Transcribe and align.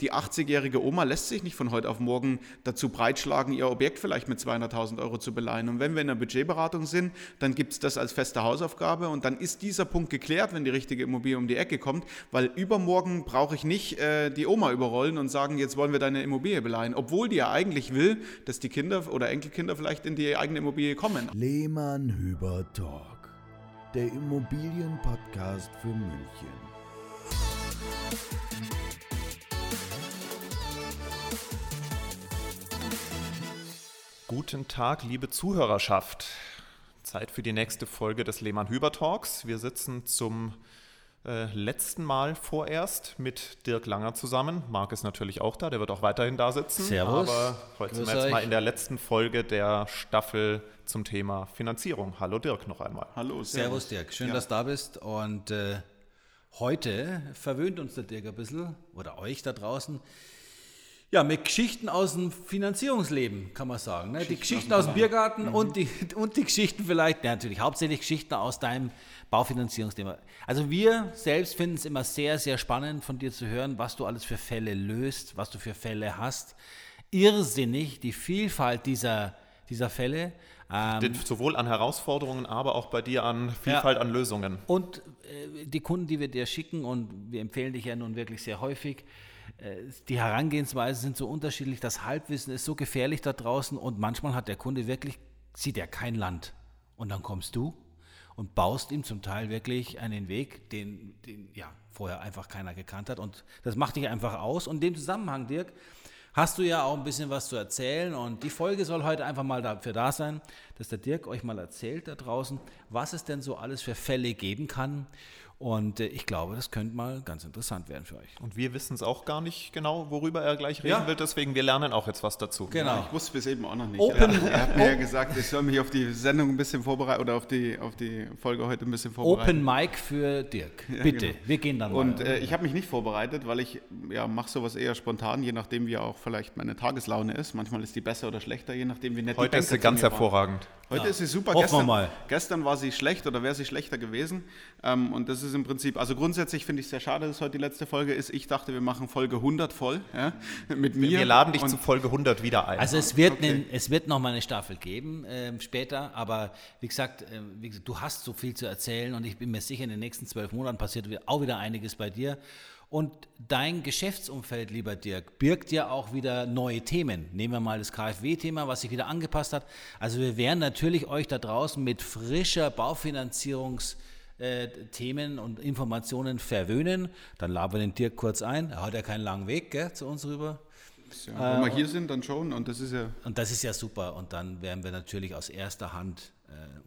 die 0.00 0.12
80-jährige 0.12 0.82
Oma 0.82 1.04
lässt 1.04 1.28
sich 1.28 1.42
nicht 1.42 1.54
von 1.54 1.70
heute 1.70 1.88
auf 1.88 2.00
morgen 2.00 2.40
dazu 2.64 2.88
breitschlagen, 2.88 3.52
ihr 3.52 3.68
Objekt 3.68 3.98
vielleicht 3.98 4.28
mit 4.28 4.38
200.000 4.38 4.98
Euro 4.98 5.18
zu 5.18 5.34
beleihen. 5.34 5.68
Und 5.68 5.80
wenn 5.80 5.94
wir 5.94 6.02
in 6.02 6.08
der 6.08 6.14
Budgetberatung 6.14 6.86
sind, 6.86 7.12
dann 7.38 7.54
gibt 7.54 7.72
es 7.72 7.80
das 7.80 7.98
als 7.98 8.12
feste 8.12 8.42
Hausaufgabe 8.42 9.08
und 9.08 9.24
dann 9.24 9.38
ist 9.38 9.62
dieser 9.62 9.84
Punkt 9.84 10.10
geklärt, 10.10 10.52
wenn 10.52 10.64
die 10.64 10.70
richtige 10.70 11.02
Immobilie 11.02 11.36
um 11.36 11.48
die 11.48 11.56
Ecke 11.56 11.78
kommt, 11.78 12.04
weil 12.30 12.46
übermorgen 12.46 13.24
brauche 13.24 13.54
ich 13.54 13.64
nicht 13.64 13.98
äh, 13.98 14.30
die 14.30 14.46
Oma 14.46 14.72
überrollen 14.72 15.18
und 15.18 15.28
sagen, 15.28 15.58
jetzt 15.58 15.76
wollen 15.76 15.92
wir 15.92 15.98
deine 15.98 16.22
Immobilie 16.22 16.62
beleihen, 16.62 16.94
obwohl 16.94 17.28
die 17.28 17.36
ja 17.36 17.50
eigentlich 17.50 17.94
will, 17.94 18.18
dass 18.44 18.60
die 18.60 18.68
Kinder 18.68 19.12
oder 19.12 19.30
Enkelkinder 19.30 19.76
vielleicht 19.76 20.06
in 20.06 20.16
die 20.16 20.36
eigene 20.36 20.58
Immobilie 20.58 20.94
kommen. 20.94 21.28
Lehmann 21.32 22.10
Hüber 22.10 22.64
Talk, 22.72 23.30
der 23.94 24.06
Immobilienpodcast 24.06 25.70
für 25.82 25.88
München. 25.88 26.68
Guten 34.28 34.68
Tag, 34.68 35.04
liebe 35.04 35.30
Zuhörerschaft. 35.30 36.26
Zeit 37.02 37.30
für 37.30 37.42
die 37.42 37.54
nächste 37.54 37.86
Folge 37.86 38.24
des 38.24 38.42
Lehmann 38.42 38.68
Hüber 38.68 38.92
Talks. 38.92 39.46
Wir 39.46 39.56
sitzen 39.58 40.04
zum 40.04 40.52
äh, 41.24 41.46
letzten 41.54 42.04
Mal 42.04 42.34
vorerst 42.34 43.18
mit 43.18 43.66
Dirk 43.66 43.86
Langer 43.86 44.12
zusammen. 44.12 44.62
Marc 44.68 44.92
ist 44.92 45.02
natürlich 45.02 45.40
auch 45.40 45.56
da, 45.56 45.70
der 45.70 45.80
wird 45.80 45.90
auch 45.90 46.02
weiterhin 46.02 46.36
da 46.36 46.52
sitzen. 46.52 46.82
Servus. 46.84 47.26
Aber 47.30 47.56
heute 47.78 47.94
sind 47.94 48.06
wir 48.06 48.16
jetzt 48.16 48.30
mal 48.30 48.42
in 48.42 48.50
der 48.50 48.60
letzten 48.60 48.98
Folge 48.98 49.44
der 49.44 49.86
Staffel 49.88 50.62
zum 50.84 51.04
Thema 51.04 51.46
Finanzierung. 51.46 52.20
Hallo 52.20 52.38
Dirk 52.38 52.68
noch 52.68 52.82
einmal. 52.82 53.06
Hallo, 53.16 53.42
Servus 53.44 53.88
Dirk, 53.88 54.12
schön, 54.12 54.28
Ja. 54.28 54.34
dass 54.34 54.46
du 54.46 54.50
da 54.54 54.62
bist. 54.64 54.98
Und 54.98 55.50
äh, 55.50 55.80
heute 56.58 57.22
verwöhnt 57.32 57.80
uns 57.80 57.94
der 57.94 58.04
Dirk 58.04 58.26
ein 58.26 58.34
bisschen, 58.34 58.76
oder 58.94 59.16
euch 59.18 59.42
da 59.42 59.54
draußen, 59.54 60.00
ja, 61.10 61.24
mit 61.24 61.46
Geschichten 61.46 61.88
aus 61.88 62.12
dem 62.12 62.30
Finanzierungsleben, 62.30 63.54
kann 63.54 63.68
man 63.68 63.78
sagen. 63.78 64.12
Ne? 64.12 64.26
Die 64.26 64.36
Geschichten 64.36 64.72
aus 64.74 64.84
dem 64.84 64.94
Biergarten 64.94 65.48
und, 65.48 65.76
die, 65.76 65.88
und 66.14 66.36
die 66.36 66.44
Geschichten 66.44 66.84
vielleicht, 66.84 67.24
ja, 67.24 67.30
natürlich 67.32 67.60
hauptsächlich 67.60 68.00
Geschichten 68.00 68.34
aus 68.34 68.60
deinem 68.60 68.90
Baufinanzierungsthema. 69.30 70.18
Also 70.46 70.70
wir 70.70 71.10
selbst 71.14 71.56
finden 71.56 71.76
es 71.76 71.86
immer 71.86 72.04
sehr, 72.04 72.38
sehr 72.38 72.58
spannend 72.58 73.04
von 73.04 73.18
dir 73.18 73.32
zu 73.32 73.46
hören, 73.46 73.78
was 73.78 73.96
du 73.96 74.04
alles 74.04 74.24
für 74.24 74.36
Fälle 74.36 74.74
löst, 74.74 75.36
was 75.36 75.48
du 75.50 75.58
für 75.58 75.74
Fälle 75.74 76.18
hast. 76.18 76.56
Irrsinnig, 77.10 78.00
die 78.00 78.12
Vielfalt 78.12 78.84
dieser, 78.84 79.34
dieser 79.70 79.88
Fälle. 79.88 80.32
Ähm, 80.70 81.14
Sowohl 81.24 81.56
an 81.56 81.66
Herausforderungen, 81.66 82.44
aber 82.44 82.74
auch 82.74 82.86
bei 82.86 83.00
dir 83.00 83.24
an 83.24 83.50
Vielfalt 83.62 83.96
an 83.96 84.10
Lösungen. 84.10 84.58
Und 84.66 84.98
äh, 84.98 85.64
die 85.64 85.80
Kunden, 85.80 86.06
die 86.06 86.20
wir 86.20 86.28
dir 86.28 86.44
schicken, 86.44 86.84
und 86.84 87.32
wir 87.32 87.40
empfehlen 87.40 87.72
dich 87.72 87.86
ja 87.86 87.96
nun 87.96 88.14
wirklich 88.14 88.42
sehr 88.42 88.60
häufig, 88.60 89.04
die 90.08 90.18
Herangehensweisen 90.18 91.02
sind 91.02 91.16
so 91.16 91.28
unterschiedlich, 91.28 91.80
das 91.80 92.04
Halbwissen 92.04 92.52
ist 92.52 92.64
so 92.64 92.74
gefährlich 92.74 93.22
da 93.22 93.32
draußen 93.32 93.76
und 93.76 93.98
manchmal 93.98 94.34
hat 94.34 94.48
der 94.48 94.56
Kunde 94.56 94.86
wirklich, 94.86 95.18
sieht 95.54 95.76
er 95.78 95.86
kein 95.86 96.14
Land. 96.14 96.54
Und 96.96 97.10
dann 97.10 97.22
kommst 97.22 97.56
du 97.56 97.74
und 98.36 98.54
baust 98.54 98.92
ihm 98.92 99.02
zum 99.02 99.20
Teil 99.20 99.50
wirklich 99.50 99.98
einen 99.98 100.28
Weg, 100.28 100.70
den, 100.70 101.14
den 101.26 101.48
ja 101.54 101.72
vorher 101.90 102.20
einfach 102.20 102.46
keiner 102.46 102.74
gekannt 102.74 103.10
hat. 103.10 103.18
Und 103.18 103.44
das 103.64 103.74
macht 103.74 103.96
dich 103.96 104.08
einfach 104.08 104.40
aus. 104.40 104.68
Und 104.68 104.76
in 104.76 104.80
dem 104.80 104.94
Zusammenhang, 104.94 105.48
Dirk, 105.48 105.72
hast 106.34 106.58
du 106.58 106.62
ja 106.62 106.84
auch 106.84 106.96
ein 106.96 107.02
bisschen 107.02 107.30
was 107.30 107.48
zu 107.48 107.56
erzählen. 107.56 108.14
Und 108.14 108.44
die 108.44 108.50
Folge 108.50 108.84
soll 108.84 109.02
heute 109.02 109.24
einfach 109.24 109.42
mal 109.42 109.60
dafür 109.60 109.92
da 109.92 110.12
sein, 110.12 110.40
dass 110.76 110.88
der 110.88 110.98
Dirk 110.98 111.26
euch 111.26 111.42
mal 111.42 111.58
erzählt 111.58 112.06
da 112.06 112.14
draußen, 112.14 112.60
was 112.90 113.12
es 113.12 113.24
denn 113.24 113.42
so 113.42 113.56
alles 113.56 113.82
für 113.82 113.96
Fälle 113.96 114.34
geben 114.34 114.68
kann. 114.68 115.06
Und 115.60 115.98
äh, 115.98 116.06
ich 116.06 116.24
glaube, 116.24 116.54
das 116.54 116.70
könnte 116.70 116.94
mal 116.94 117.20
ganz 117.24 117.42
interessant 117.42 117.88
werden 117.88 118.04
für 118.04 118.16
euch. 118.16 118.28
Und 118.40 118.56
wir 118.56 118.72
wissen 118.74 118.94
es 118.94 119.02
auch 119.02 119.24
gar 119.24 119.40
nicht 119.40 119.72
genau, 119.72 120.06
worüber 120.08 120.40
er 120.40 120.54
gleich 120.56 120.84
reden 120.84 120.90
Ja. 121.00 121.06
will, 121.08 121.16
deswegen 121.16 121.56
wir 121.56 121.64
lernen 121.64 121.92
auch 121.92 122.06
jetzt 122.06 122.22
was 122.22 122.38
dazu. 122.38 122.68
Genau. 122.68 123.04
Ich 123.08 123.12
wusste 123.12 123.32
bis 123.32 123.46
eben 123.46 123.64
auch 123.64 123.74
noch 123.74 123.88
nicht. 123.88 124.00
Open- 124.00 124.40
er, 124.44 124.50
er 124.52 124.62
hat 124.62 124.76
mir 124.76 124.86
ja 124.86 124.94
gesagt, 124.94 125.36
ich 125.36 125.48
soll 125.48 125.64
mich 125.64 125.80
auf 125.80 125.90
die 125.90 126.12
Sendung 126.12 126.50
ein 126.50 126.56
bisschen 126.56 126.84
vorbereiten 126.84 127.20
oder 127.22 127.34
auf 127.34 127.46
die, 127.48 127.76
auf 127.76 127.96
die 127.96 128.28
Folge 128.40 128.66
heute 128.68 128.84
ein 128.84 128.90
bisschen 128.92 129.10
vorbereiten. 129.10 129.64
Open 129.64 129.64
Mic 129.64 129.96
für 129.98 130.44
Dirk. 130.44 130.84
Bitte, 131.02 131.26
genau. 131.26 131.38
wir 131.46 131.58
gehen 131.58 131.78
dann 131.80 131.92
Und 131.92 132.18
mal. 132.20 132.26
äh, 132.28 132.38
ich 132.38 132.52
habe 132.52 132.62
mich 132.62 132.72
nicht 132.72 132.86
vorbereitet, 132.88 133.44
weil 133.44 133.58
ich 133.58 133.80
ja, 134.10 134.28
mache 134.28 134.48
sowas 134.50 134.76
eher 134.76 134.94
spontan, 134.94 135.42
je 135.42 135.50
nachdem, 135.50 135.88
wie 135.88 135.96
auch 135.98 136.16
vielleicht 136.18 136.56
meine 136.56 136.76
Tageslaune 136.76 137.34
ist. 137.34 137.54
Manchmal 137.54 137.82
ist 137.82 137.96
die 137.96 138.00
besser 138.00 138.28
oder 138.28 138.40
schlechter, 138.40 138.74
je 138.74 138.84
nachdem, 138.84 139.16
wie 139.16 139.22
nett 139.22 139.36
die 139.36 139.40
Heute 139.40 139.56
ist 139.56 139.70
sie 139.70 139.78
ganz 139.78 140.02
mir 140.02 140.12
waren. 140.12 140.60
Heute 140.90 141.08
ist 141.08 141.18
sie 141.18 141.26
super. 141.26 141.52
Hoffen 141.52 141.60
wir 141.60 141.62
Gestern, 141.68 141.86
mal. 141.86 142.10
gestern 142.28 142.64
war 142.64 142.76
sie 142.78 142.92
schlecht 142.92 143.26
oder 143.26 143.42
wäre 143.42 143.54
sie 143.54 143.64
schlechter 143.66 143.98
gewesen. 143.98 144.44
Ähm, 144.82 145.12
und 145.12 145.28
das 145.28 145.42
ist 145.42 145.54
im 145.54 145.64
Prinzip, 145.64 145.98
also 145.98 146.14
grundsätzlich 146.16 146.64
finde 146.64 146.80
ich 146.80 146.86
es 146.86 146.90
sehr 146.90 147.00
schade, 147.00 147.26
dass 147.26 147.40
heute 147.42 147.52
die 147.52 147.58
letzte 147.58 147.84
Folge 147.84 148.14
ist. 148.14 148.30
Ich 148.30 148.46
dachte, 148.46 148.72
wir 148.72 148.80
machen 148.80 149.06
Folge 149.08 149.36
100 149.36 149.72
voll 149.72 150.00
ja, 150.14 150.32
mit 150.74 150.94
mir. 150.94 151.10
Wir 151.10 151.24
laden 151.26 151.52
dich 151.52 151.62
und 151.62 151.68
zu 151.68 151.76
Folge 151.76 152.06
100 152.06 152.42
wieder 152.42 152.66
ein. 152.68 152.78
Also 152.78 152.96
es 152.96 153.16
wird, 153.16 153.32
okay. 153.32 153.52
nen- 153.52 153.66
es 153.70 153.90
wird 153.90 154.06
noch 154.08 154.18
mal 154.18 154.32
eine 154.32 154.40
Staffel 154.42 154.76
geben 154.76 155.26
ähm, 155.28 155.60
später, 155.60 156.14
aber 156.14 156.52
wie 156.80 156.88
gesagt, 156.88 157.24
ähm, 157.32 157.56
wie 157.60 157.68
gesagt, 157.68 157.86
du 157.86 158.00
hast 158.00 158.24
so 158.24 158.32
viel 158.32 158.54
zu 158.54 158.64
erzählen 158.66 159.12
und 159.14 159.24
ich 159.26 159.36
bin 159.36 159.50
mir 159.50 159.60
sicher, 159.60 159.84
in 159.84 159.90
den 159.90 160.00
nächsten 160.00 160.26
zwölf 160.26 160.52
Monaten 160.52 160.78
passiert 160.78 161.06
auch 161.26 161.42
wieder 161.42 161.58
einiges 161.58 161.96
bei 161.96 162.08
dir. 162.08 162.38
Und 162.90 163.12
dein 163.48 163.82
Geschäftsumfeld, 163.82 164.70
lieber 164.70 164.96
Dirk, 164.96 165.38
birgt 165.38 165.70
ja 165.72 165.90
auch 165.90 166.14
wieder 166.14 166.46
neue 166.46 166.80
Themen. 166.80 167.28
Nehmen 167.32 167.52
wir 167.52 167.60
mal 167.60 167.78
das 167.78 167.92
KfW-Thema, 167.92 168.66
was 168.66 168.80
sich 168.80 168.90
wieder 168.90 169.06
angepasst 169.06 169.52
hat. 169.52 169.66
Also 170.00 170.18
wir 170.18 170.36
werden 170.38 170.58
natürlich 170.58 171.06
euch 171.06 171.26
da 171.26 171.38
draußen 171.38 171.82
mit 171.82 172.00
frischer 172.02 172.68
Baufinanzierungs- 172.68 173.96
äh, 174.38 174.68
Themen 174.92 175.38
und 175.38 175.58
Informationen 175.58 176.38
verwöhnen. 176.38 177.08
Dann 177.38 177.50
laden 177.50 177.72
wir 177.72 177.80
den 177.80 177.94
Dirk 177.94 178.16
kurz 178.16 178.40
ein. 178.40 178.70
Er 178.70 178.82
hat 178.82 178.94
ja 178.94 179.02
keinen 179.02 179.22
langen 179.22 179.48
Weg 179.48 179.72
gell, 179.72 179.92
zu 179.92 180.06
uns 180.06 180.24
rüber. 180.24 180.60
ja, 181.26 181.56
wenn 181.56 181.64
wir 181.64 181.74
hier 181.74 181.88
sind, 181.88 182.08
dann 182.08 182.22
schon. 182.22 182.52
Und 182.52 182.68
das 182.68 182.78
ist 182.80 182.92
ja 182.92 183.10
Und 183.24 183.36
das 183.36 183.50
ist 183.50 183.62
ja 183.62 183.72
super. 183.72 184.14
Und 184.14 184.32
dann 184.32 184.62
werden 184.62 184.84
wir 184.84 184.92
natürlich 184.92 185.34
aus 185.34 185.48
erster 185.48 185.92
Hand 185.92 186.20
äh, 186.20 186.37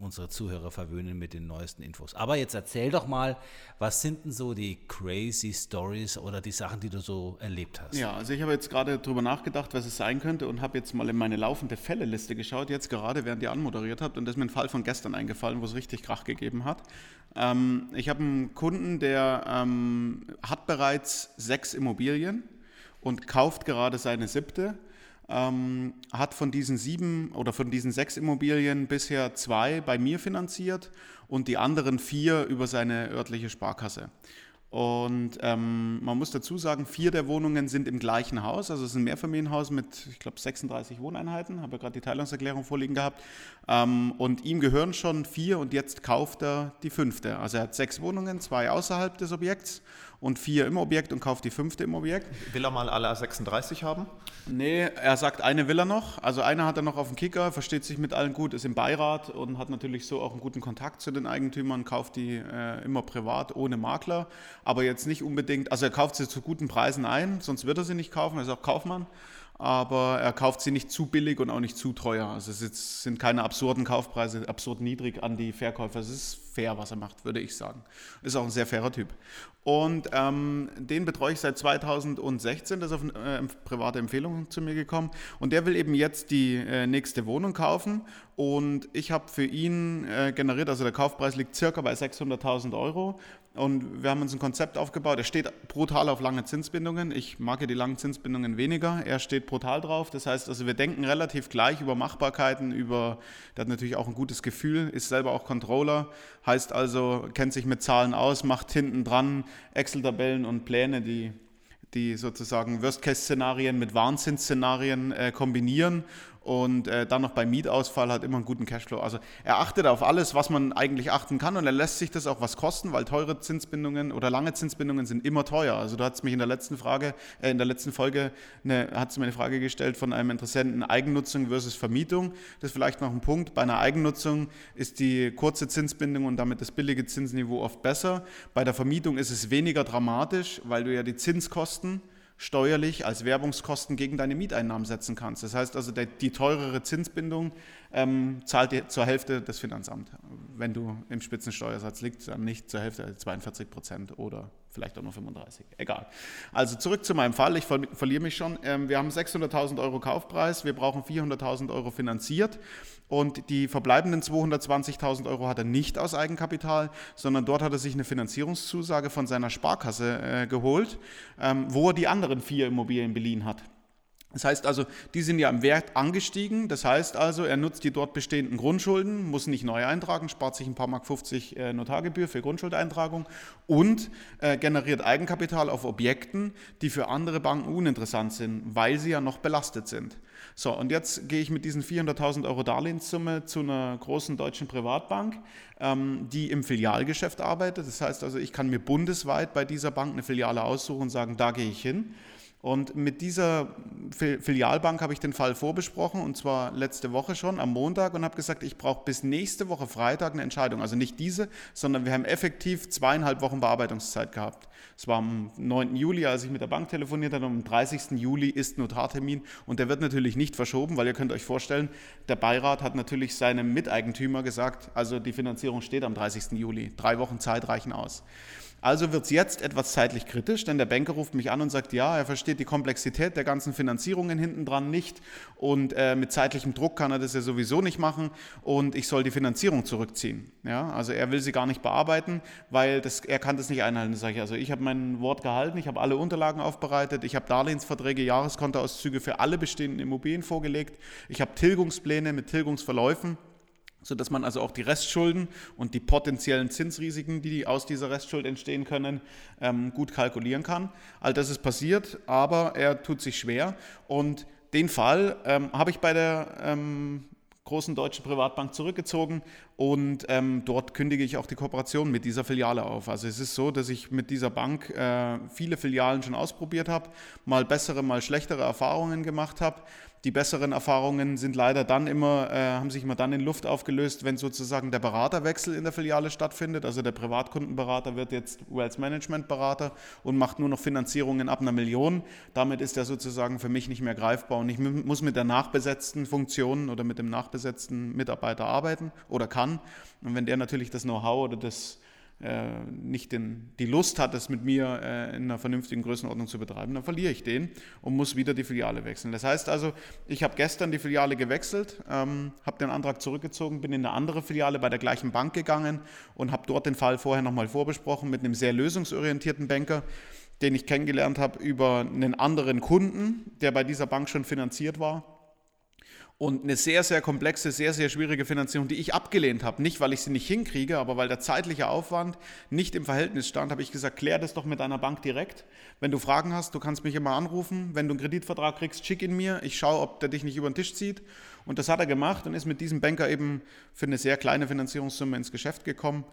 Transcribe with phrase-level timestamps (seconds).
[0.01, 2.15] unsere Zuhörer verwöhnen mit den neuesten Infos.
[2.15, 3.37] Aber jetzt erzähl doch mal,
[3.77, 7.95] was sind denn so die crazy Stories oder die Sachen, die du so erlebt hast?
[7.95, 10.93] Ja, also ich habe jetzt gerade drüber nachgedacht, was es sein könnte und habe jetzt
[10.93, 14.37] mal in meine laufende Fälleliste geschaut, jetzt gerade während ihr anmoderiert habt und das ist
[14.37, 16.81] mir ein Fall von gestern eingefallen, wo es richtig Krach gegeben hat.
[17.35, 22.43] Ähm, ich habe einen Kunden, der ähm, hat bereits sechs Immobilien
[23.01, 24.77] und kauft gerade seine siebte.
[25.31, 30.91] Ähm, hat von diesen sieben oder von diesen sechs Immobilien bisher zwei bei mir finanziert
[31.27, 34.09] und die anderen vier über seine örtliche Sparkasse.
[34.71, 38.71] Und ähm, man muss dazu sagen, vier der Wohnungen sind im gleichen Haus.
[38.71, 41.61] Also es ist ein Mehrfamilienhaus mit, ich glaube, 36 Wohneinheiten.
[41.61, 43.21] Habe ja gerade die Teilungserklärung vorliegen gehabt.
[43.67, 47.37] Ähm, und ihm gehören schon vier und jetzt kauft er die fünfte.
[47.37, 49.81] Also er hat sechs Wohnungen, zwei außerhalb des Objekts
[50.21, 52.27] und vier im Objekt und kauft die fünfte im Objekt.
[52.53, 54.05] Will er mal alle 36 haben?
[54.45, 56.21] Nee, er sagt, eine will er noch.
[56.21, 58.75] Also eine hat er noch auf dem Kicker, versteht sich mit allen gut, ist im
[58.75, 62.83] Beirat und hat natürlich so auch einen guten Kontakt zu den Eigentümern, kauft die äh,
[62.85, 64.27] immer privat, ohne Makler.
[64.63, 67.83] Aber jetzt nicht unbedingt, also er kauft sie zu guten Preisen ein, sonst wird er
[67.83, 69.07] sie nicht kaufen, er ist auch Kaufmann.
[69.55, 72.27] Aber er kauft sie nicht zu billig und auch nicht zu teuer.
[72.27, 75.99] Also es sind keine absurden Kaufpreise, absurd niedrig an die Verkäufer.
[75.99, 77.83] Es ist fair, was er macht, würde ich sagen.
[78.21, 79.07] Ist auch ein sehr fairer Typ.
[79.63, 84.73] Und ähm, den betreue ich seit 2016, das ist auf äh, private Empfehlung zu mir
[84.73, 85.11] gekommen.
[85.39, 88.01] Und der will eben jetzt die äh, nächste Wohnung kaufen.
[88.35, 93.19] Und ich habe für ihn äh, generiert, also der Kaufpreis liegt circa bei 600.000 Euro.
[93.53, 95.17] Und wir haben uns ein Konzept aufgebaut.
[95.17, 97.11] Er steht brutal auf lange Zinsbindungen.
[97.11, 99.03] Ich mag ja die langen Zinsbindungen weniger.
[99.05, 100.09] Er steht brutal drauf.
[100.09, 103.19] Das heißt, also wir denken relativ gleich über Machbarkeiten, über,
[103.57, 106.07] der hat natürlich auch ein gutes Gefühl, ist selber auch Controller,
[106.45, 109.43] heißt also, kennt sich mit Zahlen aus, macht hinten dran
[109.73, 111.31] Excel-Tabellen und Pläne, die
[111.93, 116.05] die sozusagen Worst-Case-Szenarien mit Warnzinsszenarien äh, kombinieren
[116.43, 118.99] und äh, dann noch beim Mietausfall hat immer einen guten Cashflow.
[118.99, 122.25] Also er achtet auf alles, was man eigentlich achten kann und er lässt sich das
[122.25, 125.75] auch was kosten, weil teure Zinsbindungen oder lange Zinsbindungen sind immer teuer.
[125.75, 128.31] Also du hast mich in der letzten Frage, äh, in der letzten Folge,
[128.63, 132.33] eine, hat mir eine Frage gestellt von einem Interessenten Eigennutzung versus Vermietung.
[132.59, 133.53] Das ist vielleicht noch ein Punkt.
[133.53, 138.25] Bei einer Eigennutzung ist die kurze Zinsbindung und damit das billige Zinsniveau oft besser.
[138.55, 142.01] Bei der Vermietung ist es weniger dramatisch, weil du ja die Zinskosten
[142.41, 145.43] steuerlich als Werbungskosten gegen deine Mieteinnahmen setzen kannst.
[145.43, 147.51] Das heißt also, die teurere Zinsbindung
[147.93, 150.09] ähm, zahlt dir zur Hälfte das Finanzamt.
[150.61, 155.11] Wenn du im Spitzensteuersatz liegst, dann nicht zur Hälfte, 42 Prozent oder vielleicht auch nur
[155.11, 155.65] 35.
[155.77, 156.05] Egal.
[156.53, 157.57] Also zurück zu meinem Fall.
[157.57, 158.59] Ich ver verliere mich schon.
[158.61, 160.63] Ähm, wir haben 600.000 Euro Kaufpreis.
[160.63, 162.59] Wir brauchen 400.000 Euro finanziert.
[163.07, 167.95] Und die verbleibenden 220.000 Euro hat er nicht aus Eigenkapital, sondern dort hat er sich
[167.95, 170.99] eine Finanzierungszusage von seiner Sparkasse äh, geholt,
[171.39, 173.63] ähm, wo er die anderen vier Immobilien beliehen hat.
[174.33, 176.67] Das heißt also, die sind ja im Wert angestiegen.
[176.67, 180.67] Das heißt also, er nutzt die dort bestehenden Grundschulden, muss nicht neu eintragen, spart sich
[180.67, 183.27] ein paar Mark 50 äh, Notargebühr für Grundschuldeintragung
[183.67, 189.21] und äh, generiert Eigenkapital auf Objekten, die für andere Banken uninteressant sind, weil sie ja
[189.21, 190.17] noch belastet sind.
[190.55, 195.37] So, und jetzt gehe ich mit diesen 400.000 Euro Darlehenssumme zu einer großen deutschen Privatbank,
[195.79, 197.87] ähm, die im Filialgeschäft arbeitet.
[197.87, 201.37] Das heißt also, ich kann mir bundesweit bei dieser Bank eine Filiale aussuchen und sagen,
[201.37, 202.13] da gehe ich hin.
[202.61, 203.75] Und mit dieser
[204.11, 208.35] Filialbank habe ich den Fall vorbesprochen und zwar letzte Woche schon am Montag und habe
[208.35, 210.79] gesagt, ich brauche bis nächste Woche Freitag eine Entscheidung.
[210.79, 214.69] Also nicht diese, sondern wir haben effektiv zweieinhalb Wochen Bearbeitungszeit gehabt.
[214.95, 215.95] Es war am 9.
[215.95, 218.11] Juli, als ich mit der Bank telefoniert habe, und am 30.
[218.11, 221.89] Juli ist Notartermin und der wird natürlich nicht verschoben, weil ihr könnt euch vorstellen,
[222.27, 226.59] der Beirat hat natürlich seinem Miteigentümer gesagt, also die Finanzierung steht am 30.
[226.59, 226.91] Juli.
[226.95, 228.23] Drei Wochen Zeit reichen aus.
[228.83, 231.93] Also wird es jetzt etwas zeitlich kritisch, denn der Banker ruft mich an und sagt,
[231.93, 235.21] ja, er versteht die Komplexität der ganzen Finanzierungen hinten dran nicht
[235.55, 238.31] und äh, mit zeitlichem Druck kann er das ja sowieso nicht machen
[238.63, 240.51] und ich soll die Finanzierung zurückziehen.
[240.63, 242.41] Ja, also er will sie gar nicht bearbeiten,
[242.71, 244.15] weil das, er kann das nicht einhalten.
[244.15, 247.45] Sage ich, also ich habe mein Wort gehalten, ich habe alle Unterlagen aufbereitet, ich habe
[247.47, 250.99] Darlehensverträge, Jahreskontoauszüge für alle bestehenden Immobilien vorgelegt,
[251.29, 253.37] ich habe Tilgungspläne mit Tilgungsverläufen
[254.01, 258.83] sodass man also auch die Restschulden und die potenziellen Zinsrisiken, die aus dieser Restschuld entstehen
[258.83, 259.21] können,
[259.59, 260.89] ähm, gut kalkulieren kann.
[261.19, 263.75] All das ist passiert, aber er tut sich schwer
[264.07, 267.25] und den Fall ähm, habe ich bei der ähm,
[267.65, 269.41] großen deutschen Privatbank zurückgezogen
[269.81, 273.09] und ähm, dort kündige ich auch die Kooperation mit dieser Filiale auf.
[273.09, 277.09] Also es ist so, dass ich mit dieser Bank äh, viele Filialen schon ausprobiert habe,
[277.45, 279.81] mal bessere, mal schlechtere Erfahrungen gemacht habe
[280.23, 284.23] die besseren Erfahrungen sind leider dann immer, äh, haben sich immer dann in Luft aufgelöst,
[284.23, 286.85] wenn sozusagen der Beraterwechsel in der Filiale stattfindet.
[286.85, 289.93] Also der Privatkundenberater wird jetzt Wealth Management Berater
[290.23, 292.21] und macht nur noch Finanzierungen ab einer Million.
[292.53, 296.27] Damit ist er sozusagen für mich nicht mehr greifbar und ich muss mit der nachbesetzten
[296.27, 299.70] Funktion oder mit dem nachbesetzten Mitarbeiter arbeiten oder kann.
[300.21, 302.01] Und wenn der natürlich das Know-how oder das
[302.43, 306.57] äh, nicht den, die Lust hat, es mit mir äh, in einer vernünftigen Größenordnung zu
[306.57, 307.69] betreiben, dann verliere ich den
[308.01, 309.31] und muss wieder die Filiale wechseln.
[309.31, 309.93] Das heißt also,
[310.25, 314.41] ich habe gestern die Filiale gewechselt, ähm, habe den Antrag zurückgezogen, bin in eine andere
[314.41, 315.99] Filiale bei der gleichen Bank gegangen
[316.33, 320.01] und habe dort den Fall vorher nochmal vorbesprochen mit einem sehr lösungsorientierten Banker,
[320.63, 325.40] den ich kennengelernt habe über einen anderen Kunden, der bei dieser Bank schon finanziert war
[326.41, 329.79] und eine sehr, sehr komplexe, sehr, sehr schwierige Finanzierung, die ich abgelehnt habe.
[329.79, 332.35] Nicht, weil ich sie nicht hinkriege, aber weil der zeitliche Aufwand
[332.71, 335.65] nicht im Verhältnis stand, habe ich gesagt, klär das doch mit deiner Bank direkt.
[335.99, 337.91] Wenn du Fragen hast, du kannst mich immer anrufen.
[337.93, 339.61] Wenn du einen Kreditvertrag kriegst, schick ihn mir.
[339.61, 341.21] Ich schaue, ob der dich nicht über den Tisch zieht.
[341.67, 343.61] Und das hat er gemacht und ist mit diesem Banker eben
[343.93, 346.23] für eine sehr kleine Finanzierungssumme ins Geschäft gekommen.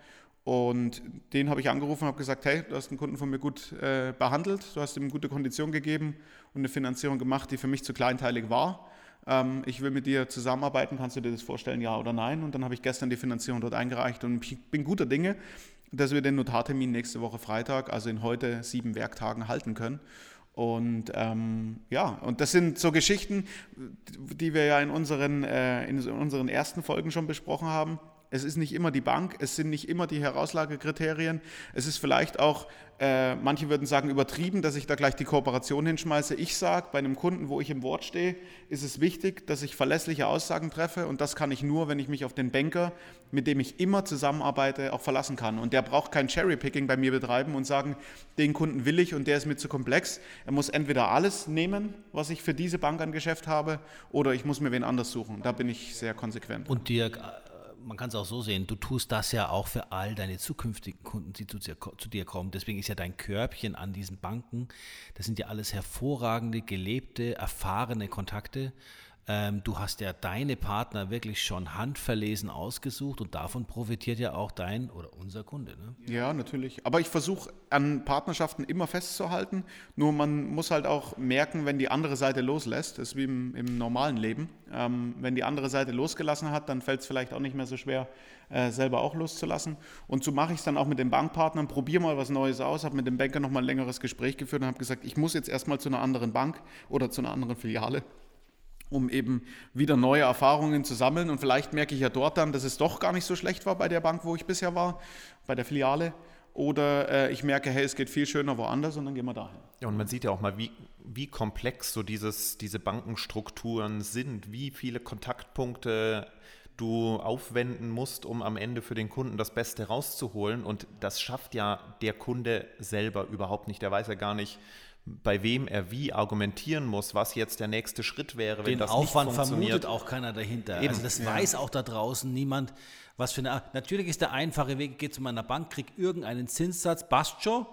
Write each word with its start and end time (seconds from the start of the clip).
Und 0.42 1.02
den 1.34 1.50
habe 1.50 1.60
ich 1.60 1.68
angerufen 1.68 2.04
und 2.04 2.08
habe 2.08 2.18
gesagt, 2.18 2.46
hey, 2.46 2.62
du 2.66 2.76
hast 2.76 2.88
einen 2.88 2.96
Kunden 2.96 3.18
von 3.18 3.28
mir 3.28 3.38
gut 3.38 3.74
äh, 3.82 4.14
behandelt, 4.18 4.64
du 4.74 4.80
hast 4.80 4.96
ihm 4.96 5.10
gute 5.10 5.28
Konditionen 5.28 5.70
gegeben 5.70 6.16
und 6.54 6.62
eine 6.62 6.70
Finanzierung 6.70 7.18
gemacht, 7.18 7.50
die 7.50 7.58
für 7.58 7.66
mich 7.66 7.84
zu 7.84 7.92
kleinteilig 7.92 8.48
war 8.48 8.88
ähm, 9.28 9.62
ich 9.66 9.80
will 9.80 9.90
mit 9.90 10.06
dir 10.06 10.28
zusammenarbeiten, 10.28 10.96
kannst 10.96 11.16
du 11.16 11.20
dir 11.20 11.30
das 11.30 11.42
vorstellen, 11.42 11.80
ja 11.80 11.96
oder 11.96 12.12
nein? 12.12 12.42
Und 12.42 12.54
dann 12.54 12.64
habe 12.64 12.74
ich 12.74 12.82
gestern 12.82 13.10
die 13.10 13.16
Finanzierung 13.16 13.60
dort 13.60 13.74
eingereicht 13.74 14.24
und 14.24 14.44
ich 14.44 14.58
bin 14.70 14.84
guter 14.84 15.06
Dinge, 15.06 15.36
dass 15.92 16.12
wir 16.12 16.20
den 16.20 16.34
Notartermin 16.34 16.90
nächste 16.90 17.20
Woche 17.20 17.38
Freitag, 17.38 17.92
also 17.92 18.10
in 18.10 18.22
heute 18.22 18.62
sieben 18.62 18.94
Werktagen, 18.94 19.48
halten 19.48 19.74
können. 19.74 20.00
Und 20.52 21.12
ähm, 21.14 21.76
ja, 21.88 22.18
und 22.20 22.40
das 22.40 22.50
sind 22.50 22.80
so 22.80 22.90
Geschichten, 22.90 23.46
die 24.16 24.54
wir 24.54 24.64
ja 24.64 24.80
in 24.80 24.90
unseren, 24.90 25.44
äh, 25.44 25.86
in 25.86 26.00
unseren 26.10 26.48
ersten 26.48 26.82
Folgen 26.82 27.12
schon 27.12 27.28
besprochen 27.28 27.68
haben. 27.68 28.00
Es 28.30 28.44
ist 28.44 28.56
nicht 28.56 28.74
immer 28.74 28.90
die 28.90 29.00
Bank, 29.00 29.36
es 29.38 29.56
sind 29.56 29.70
nicht 29.70 29.88
immer 29.88 30.06
die 30.06 30.20
Herauslagekriterien. 30.20 31.40
Es 31.72 31.86
ist 31.86 31.96
vielleicht 31.96 32.38
auch, 32.38 32.66
äh, 33.00 33.36
manche 33.36 33.70
würden 33.70 33.86
sagen, 33.86 34.10
übertrieben, 34.10 34.60
dass 34.60 34.76
ich 34.76 34.86
da 34.86 34.96
gleich 34.96 35.16
die 35.16 35.24
Kooperation 35.24 35.86
hinschmeiße. 35.86 36.34
Ich 36.34 36.56
sage, 36.56 36.88
bei 36.92 36.98
einem 36.98 37.16
Kunden, 37.16 37.48
wo 37.48 37.60
ich 37.60 37.70
im 37.70 37.82
Wort 37.82 38.04
stehe, 38.04 38.36
ist 38.68 38.82
es 38.82 39.00
wichtig, 39.00 39.46
dass 39.46 39.62
ich 39.62 39.76
verlässliche 39.76 40.26
Aussagen 40.26 40.70
treffe. 40.70 41.06
Und 41.06 41.22
das 41.22 41.36
kann 41.36 41.50
ich 41.50 41.62
nur, 41.62 41.88
wenn 41.88 41.98
ich 41.98 42.08
mich 42.08 42.26
auf 42.26 42.34
den 42.34 42.50
Banker, 42.50 42.92
mit 43.30 43.46
dem 43.46 43.60
ich 43.60 43.80
immer 43.80 44.04
zusammenarbeite, 44.04 44.92
auch 44.92 45.00
verlassen 45.00 45.36
kann. 45.36 45.58
Und 45.58 45.72
der 45.72 45.80
braucht 45.80 46.12
kein 46.12 46.28
Cherry-Picking 46.28 46.86
bei 46.86 46.98
mir 46.98 47.12
betreiben 47.12 47.54
und 47.54 47.64
sagen, 47.64 47.96
den 48.36 48.52
Kunden 48.52 48.84
will 48.84 48.98
ich 48.98 49.14
und 49.14 49.26
der 49.26 49.38
ist 49.38 49.46
mir 49.46 49.56
zu 49.56 49.68
komplex. 49.68 50.20
Er 50.44 50.52
muss 50.52 50.68
entweder 50.68 51.08
alles 51.10 51.46
nehmen, 51.46 51.94
was 52.12 52.28
ich 52.28 52.42
für 52.42 52.52
diese 52.52 52.78
Bank 52.78 53.00
an 53.00 53.12
Geschäft 53.12 53.46
habe, 53.46 53.78
oder 54.10 54.34
ich 54.34 54.44
muss 54.44 54.60
mir 54.60 54.70
wen 54.70 54.84
anders 54.84 55.12
suchen. 55.12 55.40
Da 55.42 55.52
bin 55.52 55.68
ich 55.70 55.96
sehr 55.96 56.12
konsequent. 56.12 56.68
Und 56.68 56.88
Dirk, 56.88 57.18
man 57.82 57.96
kann 57.96 58.08
es 58.08 58.14
auch 58.14 58.24
so 58.24 58.42
sehen, 58.42 58.66
du 58.66 58.74
tust 58.74 59.12
das 59.12 59.32
ja 59.32 59.48
auch 59.48 59.66
für 59.66 59.92
all 59.92 60.14
deine 60.14 60.38
zukünftigen 60.38 61.02
Kunden, 61.02 61.32
die 61.32 61.46
zu 61.46 61.58
dir, 61.58 61.76
zu 61.98 62.08
dir 62.08 62.24
kommen. 62.24 62.50
Deswegen 62.50 62.78
ist 62.78 62.88
ja 62.88 62.94
dein 62.94 63.16
Körbchen 63.16 63.74
an 63.74 63.92
diesen 63.92 64.18
Banken, 64.18 64.68
das 65.14 65.26
sind 65.26 65.38
ja 65.38 65.46
alles 65.46 65.72
hervorragende, 65.72 66.62
gelebte, 66.62 67.36
erfahrene 67.36 68.08
Kontakte. 68.08 68.72
Ähm, 69.30 69.60
du 69.62 69.78
hast 69.78 70.00
ja 70.00 70.14
deine 70.14 70.56
Partner 70.56 71.10
wirklich 71.10 71.42
schon 71.42 71.74
handverlesen 71.74 72.48
ausgesucht 72.48 73.20
und 73.20 73.34
davon 73.34 73.66
profitiert 73.66 74.18
ja 74.18 74.32
auch 74.32 74.50
dein 74.50 74.88
oder 74.88 75.12
unser 75.12 75.44
Kunde. 75.44 75.72
Ne? 75.72 75.94
Ja, 76.06 76.32
natürlich. 76.32 76.86
Aber 76.86 76.98
ich 76.98 77.08
versuche 77.08 77.50
an 77.68 78.06
Partnerschaften 78.06 78.64
immer 78.64 78.86
festzuhalten. 78.86 79.64
Nur 79.96 80.12
man 80.12 80.46
muss 80.46 80.70
halt 80.70 80.86
auch 80.86 81.18
merken, 81.18 81.66
wenn 81.66 81.78
die 81.78 81.90
andere 81.90 82.16
Seite 82.16 82.40
loslässt. 82.40 82.96
Das 82.96 83.08
ist 83.08 83.16
wie 83.16 83.24
im, 83.24 83.54
im 83.54 83.76
normalen 83.76 84.16
Leben. 84.16 84.48
Ähm, 84.72 85.14
wenn 85.20 85.34
die 85.34 85.44
andere 85.44 85.68
Seite 85.68 85.92
losgelassen 85.92 86.50
hat, 86.50 86.70
dann 86.70 86.80
fällt 86.80 87.00
es 87.00 87.06
vielleicht 87.06 87.34
auch 87.34 87.40
nicht 87.40 87.54
mehr 87.54 87.66
so 87.66 87.76
schwer, 87.76 88.08
äh, 88.48 88.70
selber 88.70 89.02
auch 89.02 89.14
loszulassen. 89.14 89.76
Und 90.06 90.24
so 90.24 90.32
mache 90.32 90.54
ich 90.54 90.60
es 90.60 90.64
dann 90.64 90.78
auch 90.78 90.86
mit 90.86 90.98
den 90.98 91.10
Bankpartnern. 91.10 91.68
Probiere 91.68 92.02
mal 92.02 92.16
was 92.16 92.30
Neues 92.30 92.62
aus. 92.62 92.84
Habe 92.84 92.96
mit 92.96 93.06
dem 93.06 93.18
Banker 93.18 93.40
nochmal 93.40 93.62
ein 93.62 93.66
längeres 93.66 94.00
Gespräch 94.00 94.38
geführt 94.38 94.62
und 94.62 94.68
habe 94.68 94.78
gesagt, 94.78 95.04
ich 95.04 95.18
muss 95.18 95.34
jetzt 95.34 95.50
erstmal 95.50 95.78
zu 95.78 95.90
einer 95.90 96.00
anderen 96.00 96.32
Bank 96.32 96.62
oder 96.88 97.10
zu 97.10 97.20
einer 97.20 97.30
anderen 97.30 97.54
Filiale 97.54 98.02
um 98.90 99.08
eben 99.08 99.42
wieder 99.74 99.96
neue 99.96 100.22
Erfahrungen 100.22 100.84
zu 100.84 100.94
sammeln. 100.94 101.30
Und 101.30 101.38
vielleicht 101.38 101.72
merke 101.72 101.94
ich 101.94 102.00
ja 102.00 102.08
dort 102.08 102.38
dann, 102.38 102.52
dass 102.52 102.64
es 102.64 102.76
doch 102.76 103.00
gar 103.00 103.12
nicht 103.12 103.24
so 103.24 103.36
schlecht 103.36 103.66
war 103.66 103.76
bei 103.76 103.88
der 103.88 104.00
Bank, 104.00 104.24
wo 104.24 104.34
ich 104.36 104.46
bisher 104.46 104.74
war, 104.74 105.00
bei 105.46 105.54
der 105.54 105.64
Filiale. 105.64 106.12
Oder 106.54 107.08
äh, 107.08 107.32
ich 107.32 107.44
merke, 107.44 107.70
hey, 107.70 107.84
es 107.84 107.94
geht 107.94 108.10
viel 108.10 108.26
schöner 108.26 108.58
woanders 108.58 108.96
und 108.96 109.04
dann 109.04 109.14
gehen 109.14 109.26
wir 109.26 109.34
dahin. 109.34 109.60
Ja, 109.80 109.88
und 109.88 109.96
man 109.96 110.08
sieht 110.08 110.24
ja 110.24 110.30
auch 110.30 110.40
mal, 110.40 110.58
wie, 110.58 110.72
wie 111.04 111.28
komplex 111.28 111.92
so 111.92 112.02
dieses, 112.02 112.58
diese 112.58 112.80
Bankenstrukturen 112.80 114.00
sind, 114.00 114.50
wie 114.50 114.72
viele 114.72 114.98
Kontaktpunkte 114.98 116.26
du 116.76 117.16
aufwenden 117.16 117.90
musst, 117.90 118.24
um 118.24 118.42
am 118.42 118.56
Ende 118.56 118.82
für 118.82 118.94
den 118.94 119.08
Kunden 119.08 119.36
das 119.36 119.52
Beste 119.52 119.88
rauszuholen. 119.88 120.64
Und 120.64 120.86
das 121.00 121.20
schafft 121.20 121.54
ja 121.54 121.80
der 122.02 122.12
Kunde 122.12 122.66
selber 122.78 123.26
überhaupt 123.26 123.68
nicht. 123.68 123.82
Der 123.82 123.90
weiß 123.90 124.06
ja 124.08 124.14
gar 124.14 124.34
nicht, 124.34 124.58
bei 125.22 125.42
wem 125.42 125.68
er 125.68 125.90
wie 125.90 126.12
argumentieren 126.12 126.86
muss, 126.86 127.14
was 127.14 127.34
jetzt 127.34 127.60
der 127.60 127.68
nächste 127.68 128.02
Schritt 128.02 128.36
wäre, 128.36 128.58
wenn 128.58 128.72
Den 128.72 128.78
das 128.78 128.90
Aufwand 128.90 129.28
nicht 129.28 129.36
funktioniert. 129.36 129.82
vermutet 129.82 129.86
auch 129.86 130.06
keiner 130.06 130.32
dahinter. 130.32 130.78
Eben, 130.78 130.88
also 130.88 131.02
das 131.02 131.18
ja. 131.18 131.26
weiß 131.26 131.54
auch 131.54 131.70
da 131.70 131.82
draußen 131.82 132.32
niemand, 132.32 132.72
was 133.16 133.32
für 133.32 133.40
eine. 133.40 133.62
Natürlich 133.72 134.08
ist 134.08 134.20
der 134.20 134.32
einfache 134.32 134.78
Weg, 134.78 134.98
geht 134.98 135.14
zu 135.14 135.22
meiner 135.22 135.42
Bank, 135.42 135.70
krieg 135.70 135.86
irgendeinen 135.96 136.48
Zinssatz, 136.48 137.08
passt 137.08 137.42
schon. 137.42 137.66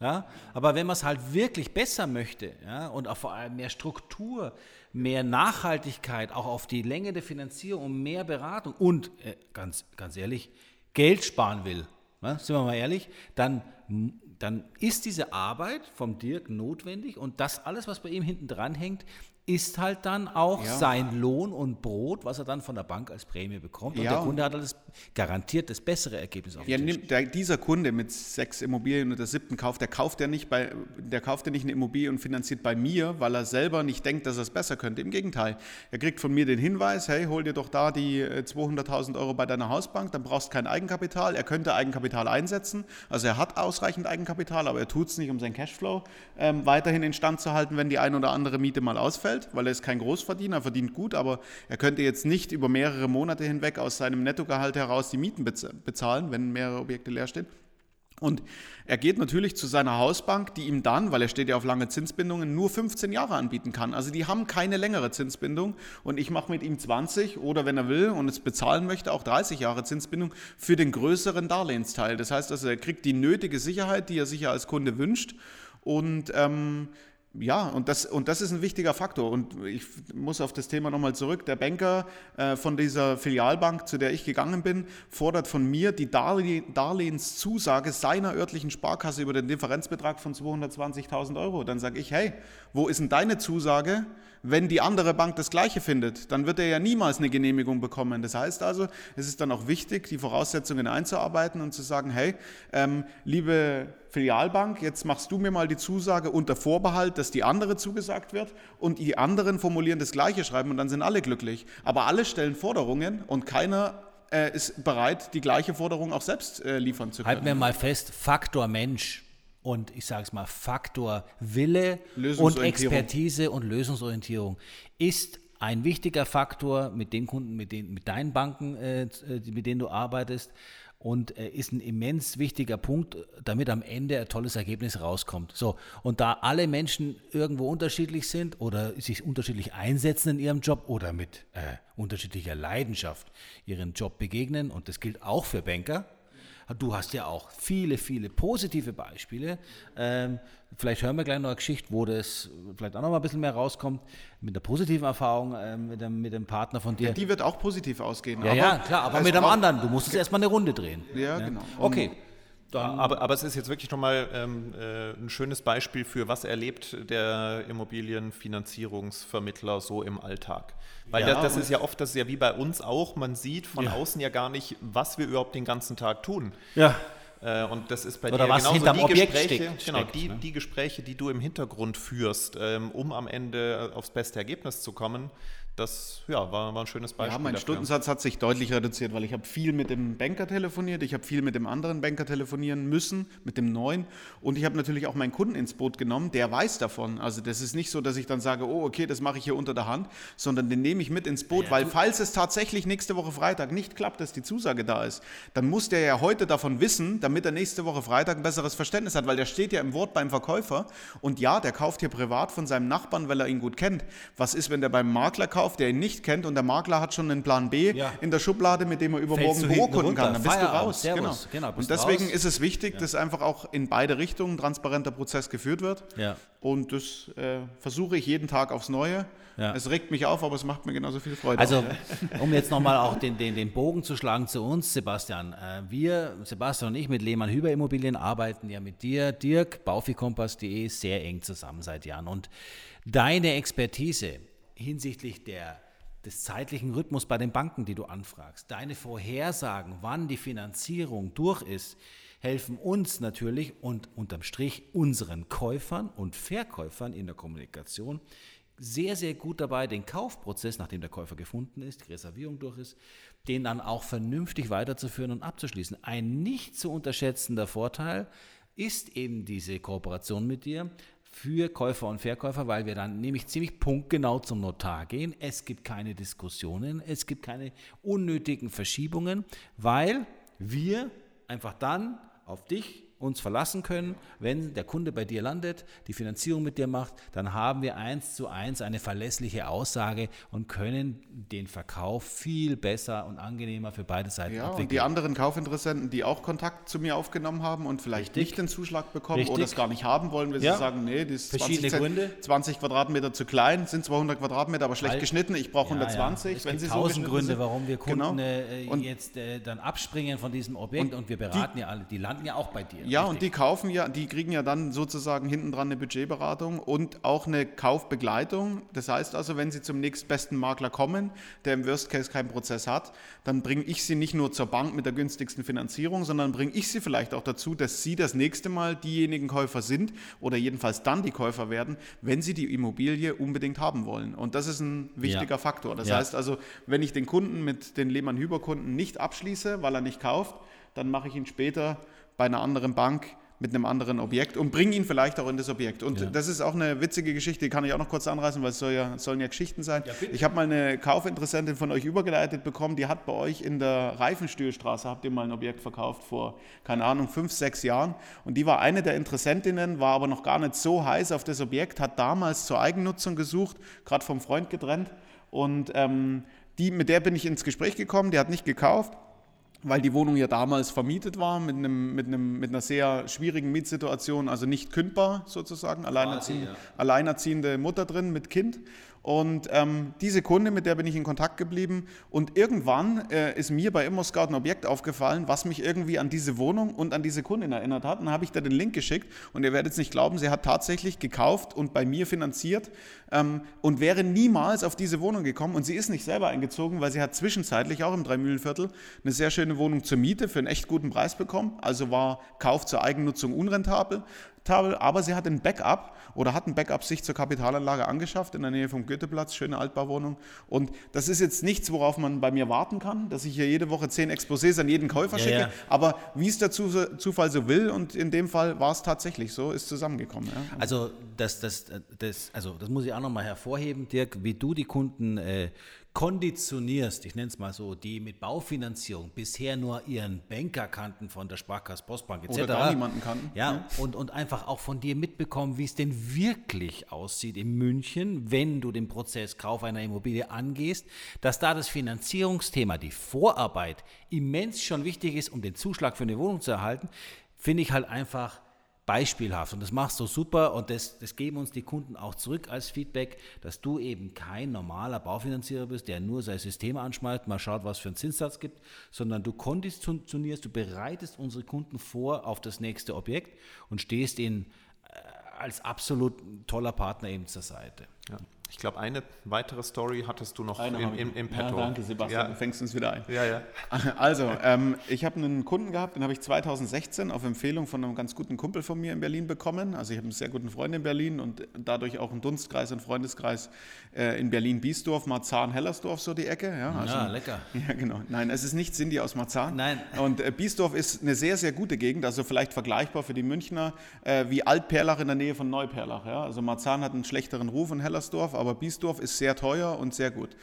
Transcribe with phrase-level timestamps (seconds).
[0.00, 3.70] Ja, aber wenn man es halt wirklich besser möchte ja, und auch vor allem mehr
[3.70, 4.52] Struktur,
[4.92, 10.16] mehr Nachhaltigkeit, auch auf die Länge der Finanzierung und mehr Beratung und äh, ganz, ganz
[10.16, 10.50] ehrlich,
[10.94, 11.86] Geld sparen will,
[12.20, 13.62] ne, sind wir mal ehrlich, dann,
[14.44, 18.74] dann ist diese Arbeit vom Dirk notwendig und das alles, was bei ihm hinten dran
[18.74, 19.06] hängt,
[19.46, 20.78] ist halt dann auch Ja.
[20.78, 23.98] sein Lohn und Brot, was er dann von der Bank als Prämie bekommt.
[23.98, 24.12] Und Ja.
[24.14, 24.74] der Kunde hat alles
[25.14, 26.96] garantiert das bessere Ergebnis auf Ja, dem Tisch.
[26.98, 30.48] nimm, der, dieser Kunde mit sechs Immobilien und der siebten kauft, der kauft ja nicht
[30.48, 34.06] bei, der kauft ja nicht eine Immobilie und finanziert bei mir, weil er selber nicht
[34.06, 35.02] denkt, dass er es besser könnte.
[35.02, 35.58] Im Gegenteil,
[35.90, 39.34] er kriegt von mir den Hinweis, hey, hol dir doch da die äh, 200.000 Euro
[39.34, 41.36] bei deiner Hausbank, dann brauchst du kein Eigenkapital.
[41.36, 45.38] Er könnte Eigenkapital einsetzen, also er hat ausreichend Eigenkapital, aber er tut es nicht, um
[45.38, 46.02] seinen Cashflow
[46.38, 49.72] ähm, weiterhin instand zu halten, wenn die ein oder andere Miete mal ausfällt, weil er
[49.72, 53.78] ist kein Großverdiener, er verdient gut, aber er könnte jetzt nicht über mehrere Monate hinweg
[53.78, 57.46] aus seinem Nettogehalt heraus die Mieten bez- bezahlen, wenn mehrere Objekte leer stehen.
[58.20, 58.42] Und
[58.86, 61.88] er geht natürlich zu seiner Hausbank, die ihm dann, weil er steht ja auf lange
[61.88, 63.92] Zinsbindungen, nur 15 Jahre anbieten kann.
[63.92, 65.74] Also die haben keine längere Zinsbindung
[66.04, 69.24] und ich mache mit ihm 20 oder wenn er will und es bezahlen möchte, auch
[69.24, 72.16] 30 Jahre Zinsbindung für den größeren Darlehensteil.
[72.16, 75.34] Das heißt also, er kriegt die nötige Sicherheit, die er sich ja als Kunde wünscht
[75.82, 76.88] und ähm,
[77.38, 79.30] ja, und das, und das ist ein wichtiger Faktor.
[79.30, 79.82] Und ich
[80.14, 81.44] muss auf das Thema nochmal zurück.
[81.46, 86.10] Der Banker äh, von dieser Filialbank, zu der ich gegangen bin, fordert von mir die
[86.10, 91.64] Darle Darlehenszusage seiner örtlichen Sparkasse über den Differenzbetrag von 220.000 Euro.
[91.64, 92.32] Dann sage ich, hey,
[92.72, 94.06] wo ist denn deine Zusage?
[94.46, 98.20] Wenn die andere Bank das Gleiche findet, dann wird er ja niemals eine Genehmigung bekommen.
[98.20, 102.34] Das heißt also, es ist dann auch wichtig, die Voraussetzungen einzuarbeiten und zu sagen, hey,
[102.74, 107.76] ähm, liebe Filialbank, jetzt machst du mir mal die Zusage unter Vorbehalt, dass die andere
[107.76, 111.64] zugesagt wird und die anderen formulieren das Gleiche schreiben und dann sind alle glücklich.
[111.82, 116.78] Aber alle stellen Forderungen und keiner äh, ist bereit, die gleiche Forderung auch selbst äh,
[116.78, 117.36] liefern zu können.
[117.36, 119.23] Halten wir mal fest, Faktor Mensch
[119.64, 121.98] und ich sage es mal, Faktor Wille
[122.38, 122.58] und.
[122.58, 124.58] Expertise und Lösungsorientierung
[124.98, 129.08] ist ein wichtiger Faktor mit den Kunden, mit, den, mit deinen Banken, äh,
[129.46, 130.52] mit denen du arbeitest
[130.98, 135.52] und äh, ist ein immens wichtiger Punkt, damit am Ende ein tolles Ergebnis rauskommt.
[135.54, 140.84] So, und da alle Menschen irgendwo unterschiedlich sind oder sich unterschiedlich einsetzen in ihrem Job
[140.88, 143.32] oder mit äh, unterschiedlicher Leidenschaft
[143.64, 146.06] ihren Job begegnen, und das gilt auch für Banker,
[146.78, 149.58] Du hast ja auch viele, viele positive Beispiele.
[149.96, 150.38] Ähm,
[150.78, 153.40] vielleicht hören wir gleich noch eine Geschichte, wo das vielleicht auch noch mal ein bisschen
[153.40, 154.00] mehr rauskommt,
[154.40, 157.12] mit einer positiven Erfahrung ähm, mit, dem, mit dem Partner von dir.
[157.12, 158.42] Die wird auch positiv ausgehen.
[158.44, 159.80] ja, ja, klar, aber es mit einem anderen.
[159.82, 161.04] Du musst jetzt erstmal eine Runde drehen.
[161.14, 161.60] Ja, genau.
[161.78, 162.10] Und- Okay.
[162.80, 166.96] Aber, aber es ist jetzt wirklich nochmal ähm, äh, ein schönes Beispiel für, was erlebt
[167.10, 170.74] der Immobilienfinanzierungsvermittler so im Alltag.
[171.10, 173.34] Weil Ja, das, das ist ja oft, das ist ja wie bei uns auch, man
[173.34, 173.92] sieht von Ja.
[173.92, 176.52] außen ja gar nicht, was wir überhaupt den ganzen Tag tun.
[176.74, 176.94] Ja.
[177.42, 180.14] Äh, und das ist bei Oder dir was genauso die Objekt Gespräche, steckt- genau, steckt,
[180.14, 180.38] die, ne?
[180.42, 184.92] die Gespräche, die du im Hintergrund führst, ähm, um am Ende aufs beste Ergebnis zu
[184.92, 185.30] kommen,
[185.76, 187.32] das ja, war, war ein schönes Beispiel.
[187.32, 187.62] Ja, mein dafür.
[187.62, 191.24] Stundensatz hat sich deutlich reduziert, weil ich habe viel mit dem Banker telefoniert, ich habe
[191.24, 194.06] viel mit dem anderen Banker telefonieren müssen, mit dem neuen
[194.40, 197.18] und ich habe natürlich auch meinen Kunden ins Boot genommen, der weiß davon.
[197.18, 199.56] Also das ist nicht so, dass ich dann sage, oh okay, das mache ich hier
[199.56, 203.16] unter der Hand, sondern den nehme ich mit ins Boot, weil falls es tatsächlich nächste
[203.16, 206.80] Woche Freitag nicht klappt, dass die Zusage da ist, dann muss der ja heute davon
[206.80, 209.92] wissen, damit er nächste Woche Freitag ein besseres Verständnis hat, weil der steht ja im
[209.92, 210.86] Wort beim Verkäufer
[211.20, 214.04] und ja, der kauft hier privat von seinem Nachbarn, weil er ihn gut kennt.
[214.36, 215.63] Was ist, wenn der beim Makler kauft?
[215.64, 218.12] Kauft, der ihn nicht kennt und der Makler hat schon einen Plan B Ja.
[218.20, 220.34] in der Schublade, mit dem er übermorgen du beurkunden kann.
[220.34, 220.82] Dann bist du Feierabend.
[220.82, 221.02] raus.
[221.02, 221.48] Servus.
[221.50, 221.68] Genau.
[221.68, 222.32] Genau, und du deswegen raus.
[222.34, 226.04] ist es wichtig, dass einfach auch in beide Richtungen ein transparenter Prozess geführt wird.
[226.16, 226.36] Ja.
[226.60, 229.24] Und das äh, versuche ich jeden Tag aufs Neue.
[229.56, 229.72] Ja.
[229.74, 231.60] Es regt mich auf, aber es macht mir genauso viel Freude.
[231.60, 231.84] Also,
[232.40, 235.52] um jetzt nochmal auch den, den, den Bogen zu schlagen zu uns, Sebastian.
[235.52, 240.88] Äh, wir, Sebastian und ich mit Lehmann Hüber Immobilien arbeiten ja mit dir, Dirk, baufikompass.de,
[240.88, 242.26] sehr eng zusammen seit Jahren.
[242.26, 242.50] Und
[243.06, 244.40] deine Expertise
[244.74, 245.80] hinsichtlich der,
[246.24, 251.62] des zeitlichen Rhythmus bei den Banken, die du anfragst, deine Vorhersagen, wann die Finanzierung durch
[251.62, 251.96] ist,
[252.40, 258.20] helfen uns natürlich und unterm Strich unseren Käufern und Verkäufern in der Kommunikation
[258.76, 262.96] sehr, sehr gut dabei, den Kaufprozess, nachdem der Käufer gefunden ist, die Reservierung durch ist,
[263.46, 266.02] den dann auch vernünftig weiterzuführen und abzuschließen.
[266.02, 268.26] Ein nicht zu unterschätzender Vorteil
[268.76, 270.90] ist eben diese Kooperation mit dir
[271.34, 275.34] für Käufer und Verkäufer, weil wir dann nämlich ziemlich punktgenau zum Notar gehen.
[275.40, 277.72] Es gibt keine Diskussionen, es gibt keine
[278.02, 279.44] unnötigen Verschiebungen,
[279.76, 280.26] weil
[280.60, 281.10] wir
[281.48, 286.62] einfach dann auf dich uns verlassen können, wenn der Kunde bei dir landet, die Finanzierung
[286.62, 291.66] mit dir macht, dann haben wir eins zu eins eine verlässliche Aussage und können den
[291.66, 294.88] Verkauf viel besser und angenehmer für beide Seiten Ja, und abwickeln.
[294.90, 298.44] die anderen Kaufinteressenten, die auch Kontakt zu mir aufgenommen haben und vielleicht Richtig.
[298.50, 299.54] nicht den Zuschlag bekommen Richtig.
[299.54, 300.74] oder es gar nicht haben wollen, weil Ja.
[300.74, 302.40] sie sagen, nee, das ist Verschiedene 20, Gründe.
[302.40, 306.52] 20 Quadratmeter zu klein, sind 200 Quadratmeter, aber schlecht Weil- geschnitten, ich brauche Ja, 120,
[306.52, 306.56] ja.
[306.58, 307.58] Es wenn gibt sie so tausend geschnitten Gründe, sind.
[307.58, 308.36] warum wir Kunden Genau.
[308.42, 312.18] äh, Und- jetzt äh, dann abspringen von diesem Objekt und, wir beraten ja alle, die
[312.18, 313.04] landen ja auch bei dir.
[313.06, 313.52] Ja, und richtig?
[313.52, 317.64] die kaufen ja, die kriegen ja dann sozusagen hinten dran eine Budgetberatung und auch eine
[317.66, 318.82] Kaufbegleitung.
[318.92, 321.30] Das heißt also, wenn sie zum nächstbesten Makler kommen,
[321.64, 323.12] der im Worst Case keinen Prozess hat,
[323.44, 326.88] dann bringe ich sie nicht nur zur Bank mit der günstigsten Finanzierung, sondern bringe ich
[326.88, 331.22] sie vielleicht auch dazu, dass sie das nächste Mal diejenigen Käufer sind oder jedenfalls dann
[331.22, 334.34] die Käufer werden, wenn sie die Immobilie unbedingt haben wollen.
[334.34, 335.58] Und das ist ein wichtiger Ja.
[335.58, 335.94] Faktor.
[335.96, 336.16] Das Ja.
[336.16, 340.54] heißt also, wenn ich den Kunden mit den Lehmann-Hüber-Kunden nicht abschließe, weil er nicht kauft,
[340.94, 341.98] dann mache ich ihn später
[342.36, 343.26] bei einer anderen Bank
[343.60, 346.02] mit einem anderen Objekt und bringe ihn vielleicht auch in das Objekt.
[346.02, 346.26] Und Ja.
[346.26, 348.78] das ist auch eine witzige Geschichte, die kann ich auch noch kurz anreißen, weil es
[348.78, 350.02] soll ja, sollen ja Geschichten sein.
[350.32, 354.18] ich habe mal eine Kaufinteressentin von euch übergeleitet bekommen, die hat bei euch in der
[354.18, 358.16] Reifenstühlstraße, habt ihr mal ein Objekt verkauft vor, keine Ahnung, fünf, sechs Jahren.
[358.44, 361.60] Und die war eine der Interessentinnen, war aber noch gar nicht so heiß auf das
[361.60, 365.10] Objekt, hat damals zur Eigennutzung gesucht, gerade vom Freund getrennt.
[365.50, 366.42] Und ähm,
[366.78, 369.16] die, mit der bin ich ins Gespräch gekommen, die hat nicht gekauft
[369.84, 373.70] weil die Wohnung ja damals vermietet war mit, einem, mit, einem, mit einer sehr schwierigen
[373.70, 376.76] Mietsituation, also nicht kündbar sozusagen, alleinerziehende, ja.
[376.96, 378.80] alleinerziehende Mutter drin mit Kind.
[379.24, 382.06] Und ähm, diese Kunde, mit der bin ich in Kontakt geblieben.
[382.28, 386.58] Und irgendwann äh, ist mir bei ImmoScout ein Objekt aufgefallen, was mich irgendwie an diese
[386.58, 388.20] Wohnung und an diese Kundin erinnert hat.
[388.20, 389.32] Und habe ich da den Link geschickt.
[389.54, 392.90] Und ihr werdet es nicht glauben, sie hat tatsächlich gekauft und bei mir finanziert
[393.32, 395.74] ähm, und wäre niemals auf diese Wohnung gekommen.
[395.74, 398.90] Und sie ist nicht selber eingezogen, weil sie hat zwischenzeitlich auch im Dreimühlenviertel
[399.24, 401.78] eine sehr schöne Wohnung zur Miete für einen echt guten Preis bekommen.
[401.80, 404.22] Also war Kauf zur Eigennutzung unrentabel.
[404.64, 408.62] Tabel, aber sie hat ein Backup oder hat ein Backup sich zur Kapitalanlage angeschafft in
[408.62, 410.36] der Nähe vom Goetheplatz, schöne Altbauwohnung.
[410.68, 413.90] Und das ist jetzt nichts, worauf man bei mir warten kann, dass ich hier jede
[413.90, 415.58] Woche zehn Exposés an jeden Käufer Ja, schicke.
[415.60, 415.68] ja.
[415.88, 419.52] Aber wie es der Zu- Zufall so will, und in dem Fall war es tatsächlich
[419.52, 420.48] so, ist zusammengekommen.
[420.48, 420.76] Ja.
[420.78, 421.84] Also das, das,
[422.18, 425.68] das, also das muss ich auch nochmal hervorheben, Dirk, wie du die Kunden äh,
[426.14, 431.48] konditionierst, ich nenne es mal so, die mit Baufinanzierung bisher nur ihren Banker kannten von
[431.48, 432.54] der Sparkasse, Postbank etc.
[432.54, 433.50] Oder gar niemanden kannten.
[433.56, 438.48] Ja, und, und einfach auch von dir mitbekommen, wie es denn wirklich aussieht in München,
[438.52, 441.04] wenn du den Prozess Kauf einer Immobilie angehst,
[441.40, 446.38] dass da das Finanzierungsthema, die Vorarbeit immens schon wichtig ist, um den Zuschlag für eine
[446.38, 447.08] Wohnung zu erhalten,
[447.56, 448.60] finde ich halt einfach
[449.06, 452.70] beispielhaft und das machst du super und das, das geben uns die Kunden auch zurück
[452.70, 457.58] als Feedback, dass du eben kein normaler Baufinanzierer bist, der nur sein System anschmeißt, mal
[457.58, 462.60] schaut, was für einen Zinssatz gibt, sondern du konditionierst, du bereitest unsere Kunden vor auf
[462.60, 463.58] das nächste Objekt
[463.90, 464.66] und stehst ihnen
[465.10, 465.18] äh,
[465.58, 466.34] als absolut
[466.66, 468.06] toller Partner eben zur Seite.
[468.30, 468.38] Ja.
[468.74, 471.76] Ich glaube, eine weitere Story hattest du noch Eine im, im, im Ja, Petto.
[471.76, 473.22] danke, Sebastian, Ja, du fängst uns wieder ein.
[473.28, 473.62] ja, ja.
[474.18, 478.16] Also, ähm, ich habe einen Kunden gehabt, den habe ich 2016 auf Empfehlung von einem
[478.16, 479.94] ganz guten Kumpel von mir in Berlin bekommen.
[479.94, 483.00] Also ich habe einen sehr guten Freund in Berlin und dadurch auch einen Dunstkreis und
[483.00, 483.70] Freundeskreis
[484.16, 486.76] äh, in Berlin-Biesdorf, Marzahn, Hellersdorf, so die Ecke.
[486.76, 487.60] Ja, also, Ja, lecker.
[487.88, 488.22] Ja, genau.
[488.28, 489.76] Nein, es ist nicht Cindy aus Marzahn.
[489.76, 490.00] Nein.
[490.18, 493.92] Und äh, Biesdorf ist eine sehr, sehr gute Gegend, also vielleicht vergleichbar für die Münchner
[494.24, 496.26] äh, wie Altperlach in der Nähe von Neuperlach.
[496.26, 496.42] Ja?
[496.42, 500.30] Also Marzahn hat einen schlechteren Ruf in Hellersdorf, aber Biesdorf ist sehr teuer und sehr
[500.30, 500.56] gut.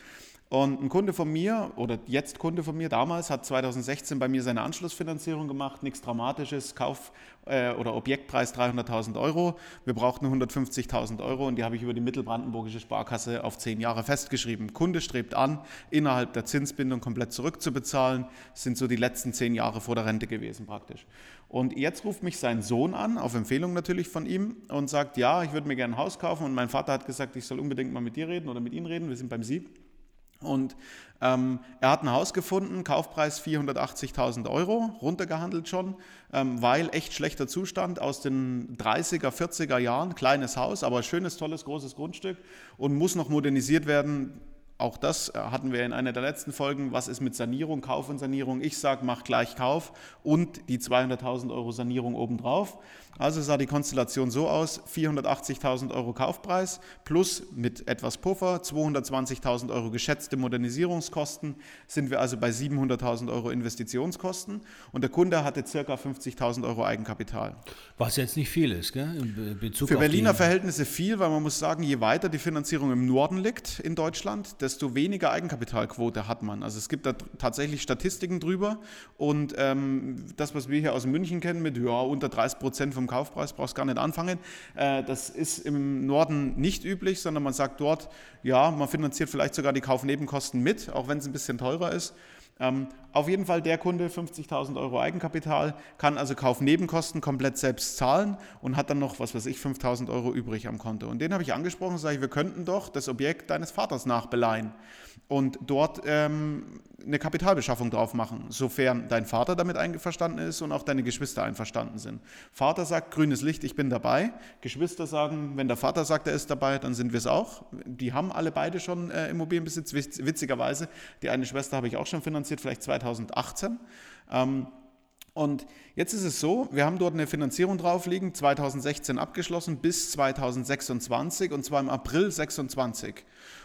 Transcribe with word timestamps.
Und 0.51 0.83
ein 0.83 0.89
Kunde 0.89 1.13
von 1.13 1.31
mir, 1.31 1.71
oder 1.77 1.97
jetzt 2.07 2.37
Kunde 2.37 2.61
von 2.61 2.75
mir 2.75 2.89
damals, 2.89 3.29
hat 3.29 3.45
2016 3.45 4.19
bei 4.19 4.27
mir 4.27 4.43
seine 4.43 4.63
Anschlussfinanzierung 4.63 5.47
gemacht, 5.47 5.81
nichts 5.81 6.01
Dramatisches, 6.01 6.75
Kauf- 6.75 7.13
äh, 7.45 7.71
oder 7.71 7.95
Objektpreis 7.95 8.53
300.000 8.53 9.17
Euro. 9.17 9.57
Wir 9.85 9.93
brauchten 9.93 10.25
150.000 10.25 11.23
Euro 11.23 11.47
und 11.47 11.55
die 11.55 11.63
habe 11.63 11.77
ich 11.77 11.83
über 11.83 11.93
die 11.93 12.01
Mittelbrandenburgische 12.01 12.81
Sparkasse 12.81 13.45
auf 13.45 13.57
zehn 13.59 13.79
Jahre 13.79 14.03
festgeschrieben. 14.03 14.73
Kunde 14.73 14.99
strebt 14.99 15.35
an, 15.35 15.61
innerhalb 15.89 16.33
der 16.33 16.43
Zinsbindung 16.43 16.99
komplett 16.99 17.31
zurückzubezahlen. 17.31 18.25
Das 18.51 18.63
sind 18.63 18.77
so 18.77 18.87
die 18.87 18.97
letzten 18.97 19.31
zehn 19.31 19.55
Jahre 19.55 19.79
vor 19.79 19.95
der 19.95 20.05
Rente 20.05 20.27
gewesen 20.27 20.65
praktisch. 20.65 21.05
Und 21.47 21.77
jetzt 21.77 22.03
ruft 22.03 22.23
mich 22.23 22.37
sein 22.37 22.61
Sohn 22.61 22.93
an, 22.93 23.17
auf 23.17 23.35
Empfehlung 23.35 23.71
natürlich 23.71 24.09
von 24.09 24.25
ihm, 24.25 24.57
und 24.67 24.89
sagt, 24.89 25.15
ja, 25.15 25.43
ich 25.43 25.53
würde 25.53 25.69
mir 25.69 25.77
gerne 25.77 25.93
ein 25.93 25.97
Haus 25.97 26.19
kaufen. 26.19 26.43
Und 26.43 26.53
mein 26.53 26.67
Vater 26.67 26.91
hat 26.91 27.05
gesagt, 27.05 27.37
ich 27.37 27.45
soll 27.45 27.61
unbedingt 27.61 27.93
mal 27.93 28.01
mit 28.01 28.17
dir 28.17 28.27
reden 28.27 28.49
oder 28.49 28.59
mit 28.59 28.73
ihm 28.73 28.85
reden. 28.85 29.07
Wir 29.07 29.15
sind 29.15 29.29
beim 29.29 29.43
Sie. 29.43 29.65
Und 30.41 30.75
ähm, 31.21 31.59
er 31.79 31.91
hat 31.91 32.01
ein 32.01 32.11
Haus 32.11 32.33
gefunden, 32.33 32.83
Kaufpreis 32.83 33.41
480.000 33.41 34.49
Euro, 34.49 34.91
runtergehandelt 35.01 35.69
schon, 35.69 35.95
ähm, 36.33 36.61
weil 36.61 36.89
echt 36.93 37.13
schlechter 37.13 37.47
Zustand 37.47 38.01
aus 38.01 38.21
den 38.21 38.75
30er, 38.77 39.29
40er 39.29 39.77
Jahren, 39.77 40.15
kleines 40.15 40.57
Haus, 40.57 40.83
aber 40.83 41.03
schönes, 41.03 41.37
tolles, 41.37 41.63
großes 41.63 41.95
Grundstück 41.95 42.37
und 42.77 42.95
muss 42.95 43.15
noch 43.15 43.29
modernisiert 43.29 43.85
werden. 43.85 44.41
Auch 44.81 44.97
das 44.97 45.29
äh, 45.29 45.37
hatten 45.37 45.71
wir 45.71 45.85
in 45.85 45.93
einer 45.93 46.11
der 46.11 46.23
letzten 46.23 46.51
Folgen. 46.51 46.91
Was 46.91 47.07
ist 47.07 47.21
mit 47.21 47.35
Sanierung, 47.35 47.81
Kauf 47.81 48.09
und 48.09 48.17
Sanierung? 48.17 48.61
Ich 48.61 48.77
sage, 48.77 49.05
mach 49.05 49.23
gleich 49.23 49.55
Kauf 49.55 49.93
und 50.23 50.67
die 50.69 50.79
200.000 50.79 51.53
Euro 51.53 51.71
Sanierung 51.71 52.15
obendrauf. 52.15 52.79
Also 53.21 53.39
sah 53.41 53.57
die 53.57 53.67
Konstellation 53.67 54.31
so 54.31 54.47
aus, 54.47 54.81
480.000 54.91 55.91
Euro 55.91 56.11
Kaufpreis 56.11 56.79
plus 57.03 57.43
mit 57.53 57.87
etwas 57.87 58.17
Puffer, 58.17 58.61
220.000 58.63 59.71
Euro 59.71 59.91
geschätzte 59.91 60.37
Modernisierungskosten, 60.37 61.55
sind 61.87 62.09
wir 62.09 62.19
also 62.19 62.37
bei 62.37 62.49
700.000 62.49 63.31
Euro 63.31 63.51
Investitionskosten 63.51 64.61
und 64.91 65.01
der 65.01 65.11
Kunde 65.11 65.43
hatte 65.43 65.61
ca. 65.61 65.93
50.000 65.93 66.65
Euro 66.65 66.83
Eigenkapital. 66.83 67.57
Was 67.99 68.15
jetzt 68.15 68.37
nicht 68.37 68.49
viel 68.49 68.71
ist, 68.71 68.93
gell? 68.93 69.15
in 69.15 69.59
Bezug 69.59 69.89
Für 69.89 69.97
Berliner 69.97 70.33
Verhältnisse 70.33 70.85
viel, 70.85 71.19
weil 71.19 71.29
man 71.29 71.43
muss 71.43 71.59
sagen, 71.59 71.83
je 71.83 71.99
weiter 71.99 72.27
die 72.27 72.39
Finanzierung 72.39 72.91
im 72.91 73.05
Norden 73.05 73.37
liegt 73.37 73.79
in 73.79 73.93
Deutschland, 73.93 74.61
desto 74.71 74.95
weniger 74.95 75.31
Eigenkapitalquote 75.31 76.27
hat 76.27 76.43
man. 76.43 76.63
Also 76.63 76.77
es 76.77 76.87
gibt 76.87 77.05
da 77.05 77.13
tatsächlich 77.37 77.81
Statistiken 77.81 78.39
drüber 78.39 78.79
und 79.17 79.53
ähm, 79.57 80.25
das, 80.37 80.55
was 80.55 80.69
wir 80.69 80.79
hier 80.79 80.93
aus 80.93 81.05
München 81.05 81.41
kennen 81.41 81.61
mit 81.61 81.77
ja, 81.77 81.99
unter 81.99 82.29
30 82.29 82.59
Prozent 82.59 82.93
vom 82.93 83.05
Kaufpreis, 83.05 83.51
brauchst 83.53 83.75
gar 83.75 83.85
nicht 83.85 83.97
anfangen. 83.97 84.39
Äh, 84.75 85.03
das 85.03 85.29
ist 85.29 85.59
im 85.59 86.05
Norden 86.05 86.55
nicht 86.55 86.85
üblich, 86.85 87.19
sondern 87.21 87.43
man 87.43 87.53
sagt 87.53 87.81
dort, 87.81 88.09
ja, 88.43 88.71
man 88.71 88.87
finanziert 88.87 89.29
vielleicht 89.29 89.55
sogar 89.55 89.73
die 89.73 89.81
Kaufnebenkosten 89.81 90.63
mit, 90.63 90.89
auch 90.91 91.09
wenn 91.09 91.17
es 91.17 91.25
ein 91.25 91.33
bisschen 91.33 91.57
teurer 91.57 91.91
ist. 91.91 92.13
Ähm, 92.59 92.87
auf 93.13 93.27
jeden 93.27 93.45
Fall 93.45 93.61
der 93.61 93.77
Kunde 93.77 94.07
50.000 94.07 94.77
Euro 94.77 94.99
Eigenkapital, 94.99 95.73
kann 95.97 96.17
also 96.17 96.35
Kaufnebenkosten 96.35 97.19
komplett 97.19 97.57
selbst 97.57 97.97
zahlen 97.97 98.37
und 98.61 98.77
hat 98.77 98.89
dann 98.89 98.99
noch, 98.99 99.19
was 99.19 99.35
weiß 99.35 99.47
ich, 99.47 99.57
5.000 99.57 100.09
Euro 100.09 100.33
übrig 100.33 100.67
am 100.67 100.77
Konto. 100.77 101.07
Und 101.07 101.19
den 101.19 101.33
habe 101.33 101.43
ich 101.43 101.53
angesprochen 101.53 101.93
und 101.93 101.99
sage 101.99 102.21
wir 102.21 102.29
könnten 102.29 102.63
doch 102.63 102.89
das 102.89 103.09
Objekt 103.09 103.49
deines 103.49 103.71
Vaters 103.71 104.05
nachbeleihen 104.05 104.73
und 105.27 105.59
dort 105.65 106.01
ähm, 106.05 106.81
eine 107.05 107.19
Kapitalbeschaffung 107.19 107.89
drauf 107.89 108.13
machen, 108.13 108.45
sofern 108.49 109.07
dein 109.07 109.25
Vater 109.25 109.55
damit 109.55 109.77
einverstanden 109.77 110.39
ist 110.39 110.61
und 110.61 110.71
auch 110.71 110.83
deine 110.83 111.03
Geschwister 111.03 111.43
einverstanden 111.43 111.97
sind. 111.97 112.21
Vater 112.51 112.85
sagt, 112.85 113.11
grünes 113.11 113.41
Licht, 113.41 113.63
ich 113.63 113.75
bin 113.75 113.89
dabei. 113.89 114.33
Geschwister 114.61 115.07
sagen, 115.07 115.53
wenn 115.55 115.67
der 115.67 115.77
Vater 115.77 116.05
sagt, 116.05 116.27
er 116.27 116.33
ist 116.33 116.49
dabei, 116.49 116.77
dann 116.77 116.93
sind 116.93 117.11
wir 117.11 117.17
es 117.17 117.27
auch. 117.27 117.63
Die 117.85 118.13
haben 118.13 118.31
alle 118.31 118.51
beide 118.51 118.79
schon 118.79 119.11
äh, 119.11 119.29
Immobilienbesitz, 119.29 119.93
witzigerweise. 119.93 120.89
Die 121.21 121.29
eine 121.29 121.45
Schwester 121.45 121.77
habe 121.77 121.87
ich 121.87 121.97
auch 121.97 122.07
schon 122.07 122.21
finanziert, 122.21 122.61
vielleicht 122.61 122.83
2018. 122.83 123.79
Ähm, 124.31 124.67
und 125.33 125.65
jetzt 125.95 126.13
ist 126.13 126.23
es 126.23 126.41
so, 126.41 126.67
wir 126.71 126.85
haben 126.85 126.99
dort 126.99 127.13
eine 127.13 127.25
Finanzierung 127.25 127.77
drauf 127.77 128.05
liegen, 128.05 128.33
2016 128.33 129.17
abgeschlossen 129.17 129.77
bis 129.77 130.11
2026 130.11 131.53
und 131.53 131.63
zwar 131.63 131.79
im 131.79 131.89
April 131.89 132.29
26. 132.29 133.23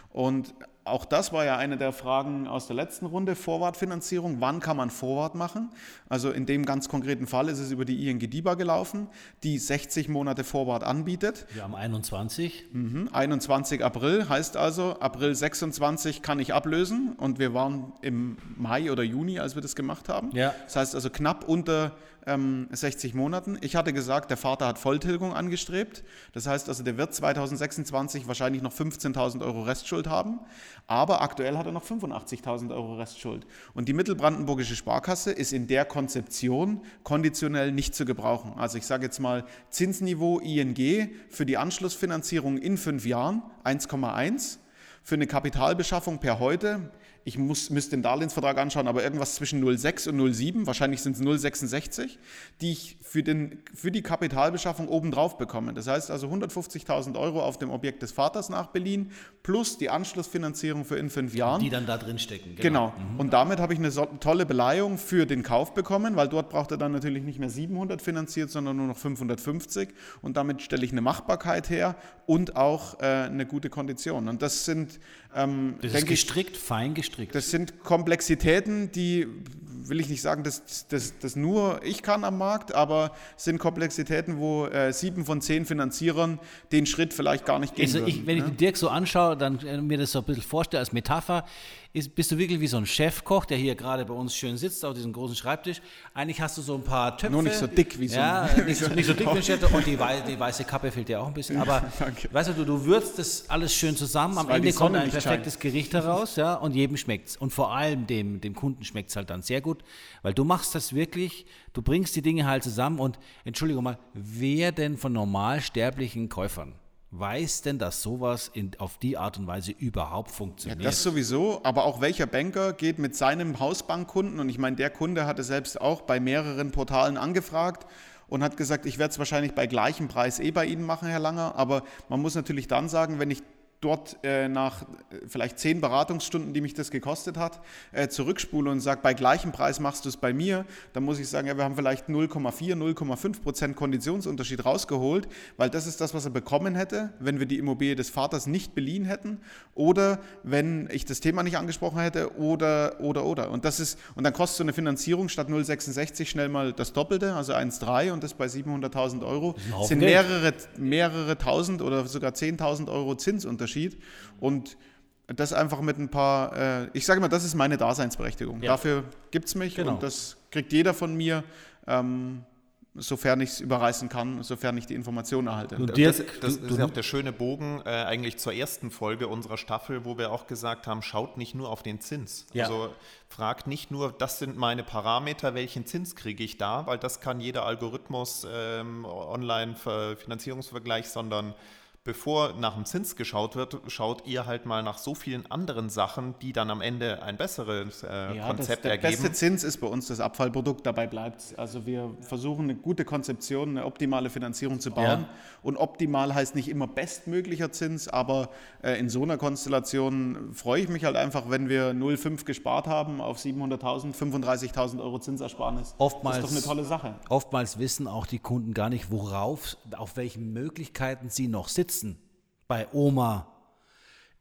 Und 0.09 0.55
auch 0.87 1.05
das 1.05 1.33
war 1.33 1.45
ja 1.45 1.57
eine 1.57 1.77
der 1.77 1.91
Fragen 1.91 2.47
aus 2.47 2.67
der 2.67 2.75
letzten 2.75 3.05
Runde, 3.05 3.35
Vorwartfinanzierung. 3.35 4.37
Wann 4.39 4.59
kann 4.59 4.77
man 4.77 4.89
Vorwart 4.89 5.35
machen? 5.35 5.69
Also 6.09 6.31
in 6.31 6.45
dem 6.45 6.65
ganz 6.65 6.89
konkreten 6.89 7.27
Fall 7.27 7.49
ist 7.49 7.59
es 7.59 7.71
über 7.71 7.85
die 7.85 8.09
ING 8.09 8.19
DIBA 8.19 8.55
gelaufen, 8.55 9.07
die 9.43 9.57
60 9.57 10.09
Monate 10.09 10.43
Vorwart 10.43 10.83
anbietet. 10.83 11.45
Wir 11.53 11.63
haben 11.63 11.75
21. 11.75 12.65
Mhm, 12.71 13.09
21 13.11 13.83
April 13.83 14.29
heißt 14.29 14.57
also, 14.57 14.99
April 14.99 15.35
26 15.35 16.21
kann 16.21 16.39
ich 16.39 16.53
ablösen 16.53 17.13
und 17.17 17.39
wir 17.39 17.53
waren 17.53 17.93
im 18.01 18.37
Mai 18.55 18.91
oder 18.91 19.03
Juni, 19.03 19.39
als 19.39 19.55
wir 19.55 19.61
das 19.61 19.75
gemacht 19.75 20.09
haben. 20.09 20.31
Ja. 20.33 20.53
Das 20.65 20.75
heißt 20.75 20.95
also 20.95 21.09
knapp 21.09 21.47
unter 21.47 21.93
ähm, 22.27 22.67
60 22.71 23.13
Monaten. 23.13 23.57
Ich 23.61 23.75
hatte 23.75 23.93
gesagt, 23.93 24.29
der 24.29 24.37
Vater 24.37 24.67
hat 24.67 24.77
Volltilgung 24.77 25.33
angestrebt. 25.33 26.03
Das 26.33 26.45
heißt 26.45 26.67
also, 26.67 26.83
der 26.83 26.97
wird 26.97 27.13
2026 27.13 28.27
wahrscheinlich 28.27 28.61
noch 28.61 28.73
15.000 28.73 29.43
Euro 29.43 29.63
Restschuld 29.63 30.07
haben. 30.07 30.39
Aber 30.87 31.21
aktuell 31.21 31.57
hat 31.57 31.65
er 31.65 31.73
noch 31.73 31.83
85.000 31.83 32.73
Euro 32.73 32.95
Restschuld. 32.95 33.45
Und 33.73 33.89
die 33.89 33.93
Mittelbrandenburgische 33.93 34.77
Sparkasse 34.77 35.33
ist 35.33 35.51
in 35.51 35.67
der 35.67 35.83
Konzeption 35.83 36.81
konditionell 37.03 37.73
nicht 37.73 37.93
zu 37.93 38.05
gebrauchen. 38.05 38.53
Also 38.55 38.77
ich 38.77 38.85
sage 38.85 39.03
jetzt 39.03 39.19
mal 39.19 39.43
Zinsniveau 39.69 40.39
ING 40.39 41.09
für 41.29 41.45
die 41.45 41.57
Anschlussfinanzierung 41.57 42.57
in 42.57 42.77
fünf 42.77 43.05
Jahren 43.05 43.43
1,1. 43.65 44.59
Für 45.03 45.15
eine 45.15 45.27
Kapitalbeschaffung 45.27 46.19
per 46.19 46.39
heute 46.39 46.91
ich 47.27 47.37
muss, 47.37 47.69
müsste 47.69 47.97
den 47.97 48.03
Darlehensvertrag 48.03 48.57
anschauen, 48.57 48.87
aber 48.87 49.03
irgendwas 49.03 49.35
zwischen 49.35 49.61
0,6 49.61 50.07
und 50.07 50.17
0,7, 50.17 50.65
wahrscheinlich 50.65 51.01
sind 51.01 51.17
es 51.17 51.21
0,66, 51.21 52.11
die 52.61 52.71
ich 52.71 52.97
für, 53.01 53.21
den, 53.21 53.61
für 53.75 53.91
die 53.91 54.01
Kapitalbeschaffung 54.01 54.87
obendrauf 54.87 55.37
bekomme. 55.37 55.73
Das 55.73 55.87
heißt 55.87 56.09
also 56.09 56.27
150.000 56.29 57.19
Euro 57.19 57.41
auf 57.41 57.57
dem 57.57 57.69
Objekt 57.69 58.01
des 58.01 58.13
Vaters 58.13 58.47
nach 58.47 58.67
Berlin 58.67 59.11
plus 59.43 59.77
die 59.77 59.89
Anschlussfinanzierung 59.89 60.85
für 60.85 60.95
in 60.95 61.09
fünf 61.09 61.35
Jahren. 61.35 61.61
Die 61.61 61.69
dann 61.69 61.85
da 61.85 61.97
drin 61.97 62.17
stecken. 62.17 62.55
Genau. 62.55 62.93
genau. 62.93 63.11
Mhm. 63.11 63.19
Und 63.19 63.33
damit 63.33 63.59
habe 63.59 63.73
ich 63.73 63.79
eine 63.79 63.91
tolle 64.21 64.45
Beleihung 64.45 64.97
für 64.97 65.25
den 65.25 65.43
Kauf 65.43 65.73
bekommen, 65.73 66.15
weil 66.15 66.29
dort 66.29 66.49
braucht 66.49 66.71
er 66.71 66.77
dann 66.77 66.93
natürlich 66.93 67.23
nicht 67.23 67.39
mehr 67.39 67.49
700 67.49 68.01
finanziert, 68.01 68.51
sondern 68.51 68.77
nur 68.77 68.87
noch 68.87 68.97
550. 68.97 69.89
Und 70.21 70.37
damit 70.37 70.61
stelle 70.61 70.85
ich 70.85 70.93
eine 70.93 71.01
Machbarkeit 71.01 71.69
her 71.69 71.97
und 72.25 72.55
auch 72.55 73.01
äh, 73.01 73.05
eine 73.05 73.45
gute 73.45 73.69
Kondition. 73.69 74.29
Und 74.29 74.41
das 74.41 74.63
sind 74.63 75.01
ähm, 75.37 75.75
das 75.81 75.93
ist 75.93 76.07
gestrickt, 76.07 76.55
ich, 76.55 76.61
fein 76.61 76.93
gestrickt. 76.93 77.35
Das 77.35 77.51
sind 77.51 77.83
Komplexitäten, 77.83 78.91
die, 78.91 79.27
will 79.83 79.99
ich 79.99 80.09
nicht 80.09 80.21
sagen, 80.21 80.43
dass 80.43 80.87
das 80.87 81.35
nur 81.35 81.79
ich 81.83 82.01
kann 82.01 82.23
am 82.23 82.37
Markt, 82.37 82.73
aber 82.73 83.11
sind 83.35 83.59
Komplexitäten, 83.59 84.39
wo 84.39 84.65
äh, 84.65 84.91
sieben 84.91 85.25
von 85.25 85.41
zehn 85.41 85.65
Finanzierern 85.65 86.39
den 86.71 86.85
Schritt 86.85 87.13
vielleicht 87.13 87.45
gar 87.45 87.59
nicht 87.59 87.75
gehen 87.75 87.85
also 87.85 88.05
ich, 88.05 88.25
Wenn 88.25 88.37
ne? 88.37 88.43
ich 88.43 88.49
den 88.49 88.57
Dirk 88.57 88.77
so 88.77 88.89
anschaue, 88.89 89.37
dann 89.37 89.59
äh, 89.59 89.81
mir 89.81 89.97
das 89.97 90.11
so 90.11 90.19
ein 90.19 90.25
bisschen 90.25 90.43
vorstelle 90.43 90.79
als 90.79 90.91
Metapher, 90.91 91.45
ist, 91.97 92.13
bist 92.13 92.31
du 92.31 92.37
wirklich 92.37 92.59
wie 92.59 92.67
so 92.67 92.77
ein 92.77 92.85
Chefkoch, 92.85 93.45
der 93.45 93.57
hier 93.57 93.75
gerade 93.75 94.05
bei 94.05 94.13
uns 94.13 94.35
schön 94.35 94.55
sitzt 94.55 94.85
auf 94.85 94.93
diesem 94.93 95.11
großen 95.13 95.35
Schreibtisch. 95.35 95.81
Eigentlich 96.13 96.39
hast 96.39 96.57
du 96.57 96.61
so 96.61 96.75
ein 96.75 96.83
paar 96.83 97.17
Töpfe. 97.17 97.31
Nur 97.31 97.43
nicht 97.43 97.55
so 97.55 97.65
dick 97.65 97.99
wie 97.99 98.07
so 98.07 98.17
ja, 98.17 98.41
ein 98.55 98.65
nicht, 98.65 98.79
so, 98.79 98.87
nicht 98.93 99.05
so 99.05 99.13
dick 99.13 99.25
wie 99.25 99.51
ein 99.51 99.73
und 99.73 99.85
die, 99.85 99.97
die, 100.27 100.39
weiße 100.39 100.63
Kappe 100.63 100.91
fehlt 100.91 101.09
dir 101.09 101.21
auch 101.21 101.27
ein 101.27 101.33
bisschen. 101.33 101.57
Aber 101.59 101.83
weißt 102.31 102.49
du, 102.57 102.65
du 102.65 102.85
würzt 102.85 103.17
das 103.17 103.49
alles 103.49 103.73
schön 103.73 103.95
zusammen. 103.95 104.37
Am 104.37 104.49
Ende 104.49 104.71
kommt 104.73 104.95
ein 104.95 105.09
perfektes 105.09 105.53
scheint. 105.53 105.61
Gericht 105.61 105.93
heraus, 105.93 106.35
ja, 106.35 106.53
und 106.53 106.75
jedem 106.75 106.97
schmeckt 106.97 107.29
es. 107.29 107.37
Und 107.37 107.51
vor 107.51 107.73
allem 107.73 108.05
dem, 108.05 108.41
dem 108.41 108.53
Kunden 108.53 108.83
schmeckt 108.83 109.09
es 109.09 109.15
halt 109.15 109.29
dann 109.29 109.41
sehr 109.41 109.61
gut, 109.61 109.83
weil 110.21 110.33
du 110.33 110.43
machst 110.43 110.75
das 110.75 110.93
wirklich, 110.93 111.45
du 111.73 111.81
bringst 111.81 112.15
die 112.15 112.21
Dinge 112.21 112.45
halt 112.45 112.63
zusammen 112.63 112.99
und 112.99 113.17
Entschuldigung 113.43 113.83
mal, 113.83 113.97
wer 114.13 114.71
denn 114.71 114.97
von 114.97 115.13
normalsterblichen 115.13 116.29
Käufern 116.29 116.73
weiß 117.11 117.61
denn, 117.61 117.79
dass 117.79 118.01
sowas 118.01 118.51
in, 118.53 118.71
auf 118.79 118.97
die 118.97 119.17
Art 119.17 119.37
und 119.37 119.47
Weise 119.47 119.71
überhaupt 119.71 120.31
funktioniert? 120.31 120.81
Ja, 120.81 120.89
das 120.89 121.03
sowieso, 121.03 121.61
aber 121.63 121.85
auch 121.85 122.01
welcher 122.01 122.25
Banker 122.25 122.73
geht 122.73 122.99
mit 122.99 123.15
seinem 123.15 123.59
Hausbankkunden, 123.59 124.39
und 124.39 124.49
ich 124.49 124.57
meine, 124.57 124.75
der 124.75 124.89
Kunde 124.89 125.25
hatte 125.25 125.43
selbst 125.43 125.79
auch 125.79 126.01
bei 126.01 126.19
mehreren 126.19 126.71
Portalen 126.71 127.17
angefragt 127.17 127.85
und 128.27 128.43
hat 128.43 128.57
gesagt, 128.57 128.85
ich 128.85 128.97
werde 128.97 129.11
es 129.11 129.19
wahrscheinlich 129.19 129.53
bei 129.53 129.67
gleichem 129.67 130.07
Preis 130.09 130.39
eh 130.39 130.51
bei 130.51 130.65
Ihnen 130.65 130.83
machen, 130.83 131.07
Herr 131.07 131.19
Langer, 131.19 131.55
aber 131.55 131.83
man 132.09 132.21
muss 132.21 132.35
natürlich 132.35 132.67
dann 132.67 132.89
sagen, 132.89 133.19
wenn 133.19 133.31
ich 133.31 133.41
dort 133.87 134.17
äh, 134.23 134.49
nach 134.49 134.81
äh, 134.81 134.85
vielleicht 135.27 135.59
zehn 135.59 135.79
Beratungsstunden, 135.79 136.53
die 136.53 136.59
mich 136.59 136.73
das 136.73 136.91
gekostet 136.91 137.37
hat, 137.37 137.61
äh, 137.93 138.09
zurückspule 138.09 138.69
und 138.69 138.81
sage, 138.81 138.99
bei 139.01 139.13
gleichem 139.13 139.53
Preis 139.53 139.79
machst 139.79 140.03
du 140.03 140.09
es 140.09 140.17
bei 140.17 140.33
mir, 140.33 140.65
dann 140.91 141.03
muss 141.03 141.19
ich 141.19 141.29
sagen, 141.29 141.47
ja, 141.47 141.55
wir 141.55 141.63
haben 141.63 141.75
vielleicht 141.75 142.07
0,4, 142.09 142.75
0,5 142.75 143.41
Prozent 143.41 143.75
Konditionsunterschied 143.77 144.65
rausgeholt, 144.65 145.29
weil 145.55 145.69
das 145.69 145.87
ist 145.87 146.01
das, 146.01 146.13
was 146.13 146.25
er 146.25 146.31
bekommen 146.31 146.75
hätte, 146.75 147.13
wenn 147.19 147.39
wir 147.39 147.45
die 147.45 147.57
Immobilie 147.57 147.95
des 147.95 148.09
Vaters 148.09 148.45
nicht 148.45 148.75
beliehen 148.75 149.05
hätten 149.05 149.39
oder 149.73 150.19
wenn 150.43 150.89
ich 150.91 151.05
das 151.05 151.21
Thema 151.21 151.43
nicht 151.43 151.57
angesprochen 151.57 152.01
hätte 152.01 152.37
oder, 152.37 152.99
oder, 152.99 153.25
oder. 153.25 153.51
Und 153.51 153.63
das 153.63 153.79
ist, 153.79 153.97
und 154.15 154.25
dann 154.25 154.33
kostet 154.33 154.57
so 154.57 154.63
eine 154.63 154.73
Finanzierung 154.73 155.29
statt 155.29 155.47
0,66 155.47 156.25
schnell 156.25 156.49
mal 156.49 156.73
das 156.73 156.91
Doppelte, 156.91 157.35
also 157.35 157.53
1,3 157.53 158.11
und 158.11 158.21
das 158.21 158.33
bei 158.33 158.47
700.000 158.47 159.25
Euro 159.25 159.55
sind 159.83 159.99
mehrere, 159.99 160.53
mehrere 160.77 161.37
tausend 161.37 161.81
oder 161.81 162.05
sogar 162.05 162.31
10.000 162.31 162.91
Euro 162.91 163.15
Zinsunterschied. 163.15 163.76
Unterschied. 163.85 164.01
Und 164.39 164.77
das 165.27 165.51
einfach 165.53 165.81
mit 165.81 165.97
ein 165.99 166.09
paar, 166.09 166.55
äh, 166.55 166.89
ich 166.93 167.05
sage 167.05 167.19
mal, 167.19 167.27
das 167.27 167.43
ist 167.43 167.53
meine 167.55 167.75
Daseinsberechtigung. 167.77 168.61
Ja. 168.63 168.71
Dafür 168.73 169.03
gibt 169.31 169.47
es 169.47 169.55
mich 169.55 169.75
Genau. 169.75 169.91
und 169.95 170.03
das 170.03 170.37
kriegt 170.51 170.71
jeder 170.71 170.93
von 170.93 171.15
mir, 171.15 171.43
ähm, 171.85 172.43
sofern 172.99 173.41
ich 173.41 173.49
es 173.51 173.59
überreißen 173.59 174.07
kann, 174.09 174.41
sofern 174.41 174.75
ich 174.77 174.85
die 174.87 174.95
Informationen 174.95 175.47
erhalte. 175.49 175.75
Und 175.75 175.89
Das, 175.89 175.95
Dirk, 175.95 176.41
das 176.41 176.59
du- 176.59 176.65
ist 176.67 176.77
ja 176.79 176.85
auch 176.85 176.89
der 176.91 177.03
schöne 177.03 177.31
Bogen 177.33 177.81
äh, 177.85 177.89
eigentlich 177.89 178.37
zur 178.37 178.53
ersten 178.53 178.89
Folge 178.89 179.27
unserer 179.27 179.57
Staffel, 179.57 180.03
wo 180.05 180.17
wir 180.17 180.31
auch 180.31 180.47
gesagt 180.47 180.87
haben, 180.87 181.01
schaut 181.03 181.37
nicht 181.37 181.53
nur 181.53 181.69
auf 181.69 181.83
den 181.83 181.99
Zins. 181.99 182.47
Ja. 182.53 182.63
Also 182.63 182.93
fragt 183.27 183.67
nicht 183.67 183.91
nur, 183.91 184.13
das 184.17 184.39
sind 184.39 184.57
meine 184.57 184.83
Parameter, 184.83 185.53
welchen 185.53 185.85
Zins 185.85 186.15
kriege 186.15 186.43
ich 186.43 186.57
da, 186.57 186.87
weil 186.87 186.97
das 186.97 187.19
kann 187.19 187.39
jeder 187.41 187.65
Algorithmus 187.65 188.47
ähm, 188.49 189.03
Online-Finanzierungsvergleich, 189.05 191.09
sondern 191.09 191.53
bevor 192.07 192.53
nach 192.53 192.75
dem 192.75 192.85
Zins 192.85 193.17
geschaut 193.17 193.57
wird, 193.57 193.77
schaut 193.87 194.25
ihr 194.25 194.45
halt 194.45 194.65
mal 194.65 194.81
nach 194.81 194.97
so 194.97 195.13
vielen 195.13 195.45
anderen 195.51 195.89
Sachen, 195.89 196.35
die 196.41 196.53
dann 196.53 196.71
am 196.71 196.79
Ende 196.79 197.21
ein 197.21 197.35
besseres 197.35 198.01
äh, 198.01 198.37
Ja, 198.37 198.47
Konzept 198.47 198.69
das, 198.69 198.81
der 198.81 198.91
ergeben. 198.91 199.11
beste 199.11 199.31
Zins 199.33 199.63
ist 199.65 199.81
bei 199.81 199.87
uns 199.87 200.07
das 200.07 200.21
Abfallprodukt, 200.21 200.85
dabei 200.85 201.05
bleibt 201.05 201.41
es. 201.41 201.53
Also 201.55 201.85
wir 201.85 202.15
versuchen 202.21 202.63
eine 202.63 202.75
gute 202.75 203.03
Konzeption, 203.03 203.71
eine 203.71 203.85
optimale 203.85 204.29
Finanzierung 204.29 204.79
zu 204.79 204.91
bauen. 204.91 205.05
Ja. 205.05 205.29
Und 205.63 205.75
optimal 205.75 206.33
heißt 206.33 206.55
nicht 206.55 206.69
immer 206.69 206.87
bestmöglicher 206.87 207.73
Zins, 207.73 208.07
aber 208.07 208.51
äh, 208.81 208.97
in 208.97 209.09
so 209.09 209.21
einer 209.23 209.37
Konstellation 209.37 210.53
freue 210.53 210.83
ich 210.83 210.87
mich 210.89 211.03
halt 211.03 211.17
einfach, 211.17 211.49
wenn 211.49 211.67
wir 211.67 211.91
0,5 211.91 212.45
gespart 212.45 212.87
haben 212.87 213.19
auf 213.19 213.37
700.000, 213.37 214.15
35.000 214.15 215.01
Euro 215.01 215.19
Zinsersparnis. 215.19 215.93
Oftmals- 215.97 216.37
Das 216.39 216.51
ist 216.51 216.65
doch 216.65 216.71
eine 216.71 216.77
tolle 216.77 216.87
Sache. 216.87 217.15
Oftmals 217.27 217.79
wissen 217.79 218.07
auch 218.07 218.25
die 218.25 218.39
Kunden 218.39 218.73
gar 218.73 218.89
nicht, 218.89 219.11
worauf, 219.11 219.75
auf 219.97 220.15
welchen 220.15 220.53
Möglichkeiten 220.53 221.29
sie 221.29 221.49
noch 221.49 221.67
sitzen. 221.67 221.96
Bei 222.67 222.87
Oma, 222.91 223.47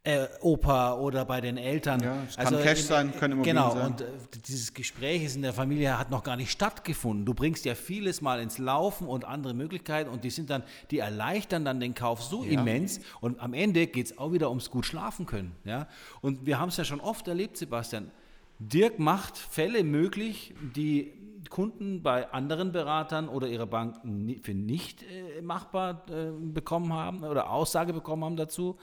äh, 0.06 0.28
Opa 0.40 0.94
oder 0.94 1.24
bei 1.24 1.40
den 1.40 1.56
Eltern. 1.56 2.00
Ja, 2.00 2.22
es 2.28 2.36
kann 2.36 2.62
Cash 2.62 2.82
sein, 2.82 3.12
können 3.18 3.32
Immobilien 3.34 3.56
Genau, 3.56 3.74
sein. 3.74 3.86
und 3.86 4.00
äh, 4.02 4.06
dieses 4.46 4.72
Gespräch 4.72 5.24
ist 5.24 5.34
in 5.34 5.42
der 5.42 5.52
Familie 5.52 5.98
hat 5.98 6.10
noch 6.12 6.22
gar 6.22 6.36
nicht 6.36 6.52
stattgefunden. 6.52 7.26
Du 7.26 7.34
bringst 7.34 7.64
ja 7.64 7.74
vieles 7.74 8.20
mal 8.20 8.40
ins 8.40 8.58
Laufen 8.58 9.08
und 9.08 9.24
andere 9.24 9.52
Möglichkeiten 9.52 10.08
und 10.08 10.22
die 10.22 10.30
sind 10.30 10.48
dann, 10.48 10.62
die 10.92 11.00
erleichtern 11.00 11.64
dann 11.64 11.80
den 11.80 11.94
Kauf 11.94 12.22
so 12.22 12.44
immens 12.44 13.00
und 13.20 13.40
am 13.40 13.52
Ende 13.52 13.88
geht 13.88 14.06
es 14.06 14.18
auch 14.18 14.32
wieder 14.32 14.48
ums 14.48 14.70
gut 14.70 14.86
schlafen 14.86 15.26
können. 15.26 15.56
Ja? 15.64 15.88
Und 16.20 16.46
wir 16.46 16.60
haben 16.60 16.68
es 16.68 16.76
ja 16.76 16.84
schon 16.84 17.00
oft 17.00 17.26
erlebt, 17.26 17.56
Sebastian. 17.56 18.12
Dirk 18.60 18.98
macht 19.00 19.36
Fälle 19.36 19.82
möglich, 19.82 20.54
die 20.76 21.12
Kunden 21.50 22.02
bei 22.02 22.30
anderen 22.32 22.72
Beratern 22.72 23.28
oder 23.28 23.48
ihrer 23.48 23.66
Bank 23.66 23.96
für 24.42 24.54
nicht 24.54 25.02
äh, 25.02 25.42
machbar 25.42 26.04
äh, 26.10 26.30
bekommen 26.30 26.92
haben 26.92 27.24
oder 27.24 27.50
Aussage 27.50 27.92
bekommen 27.92 28.24
haben 28.24 28.36
dazu. 28.36 28.78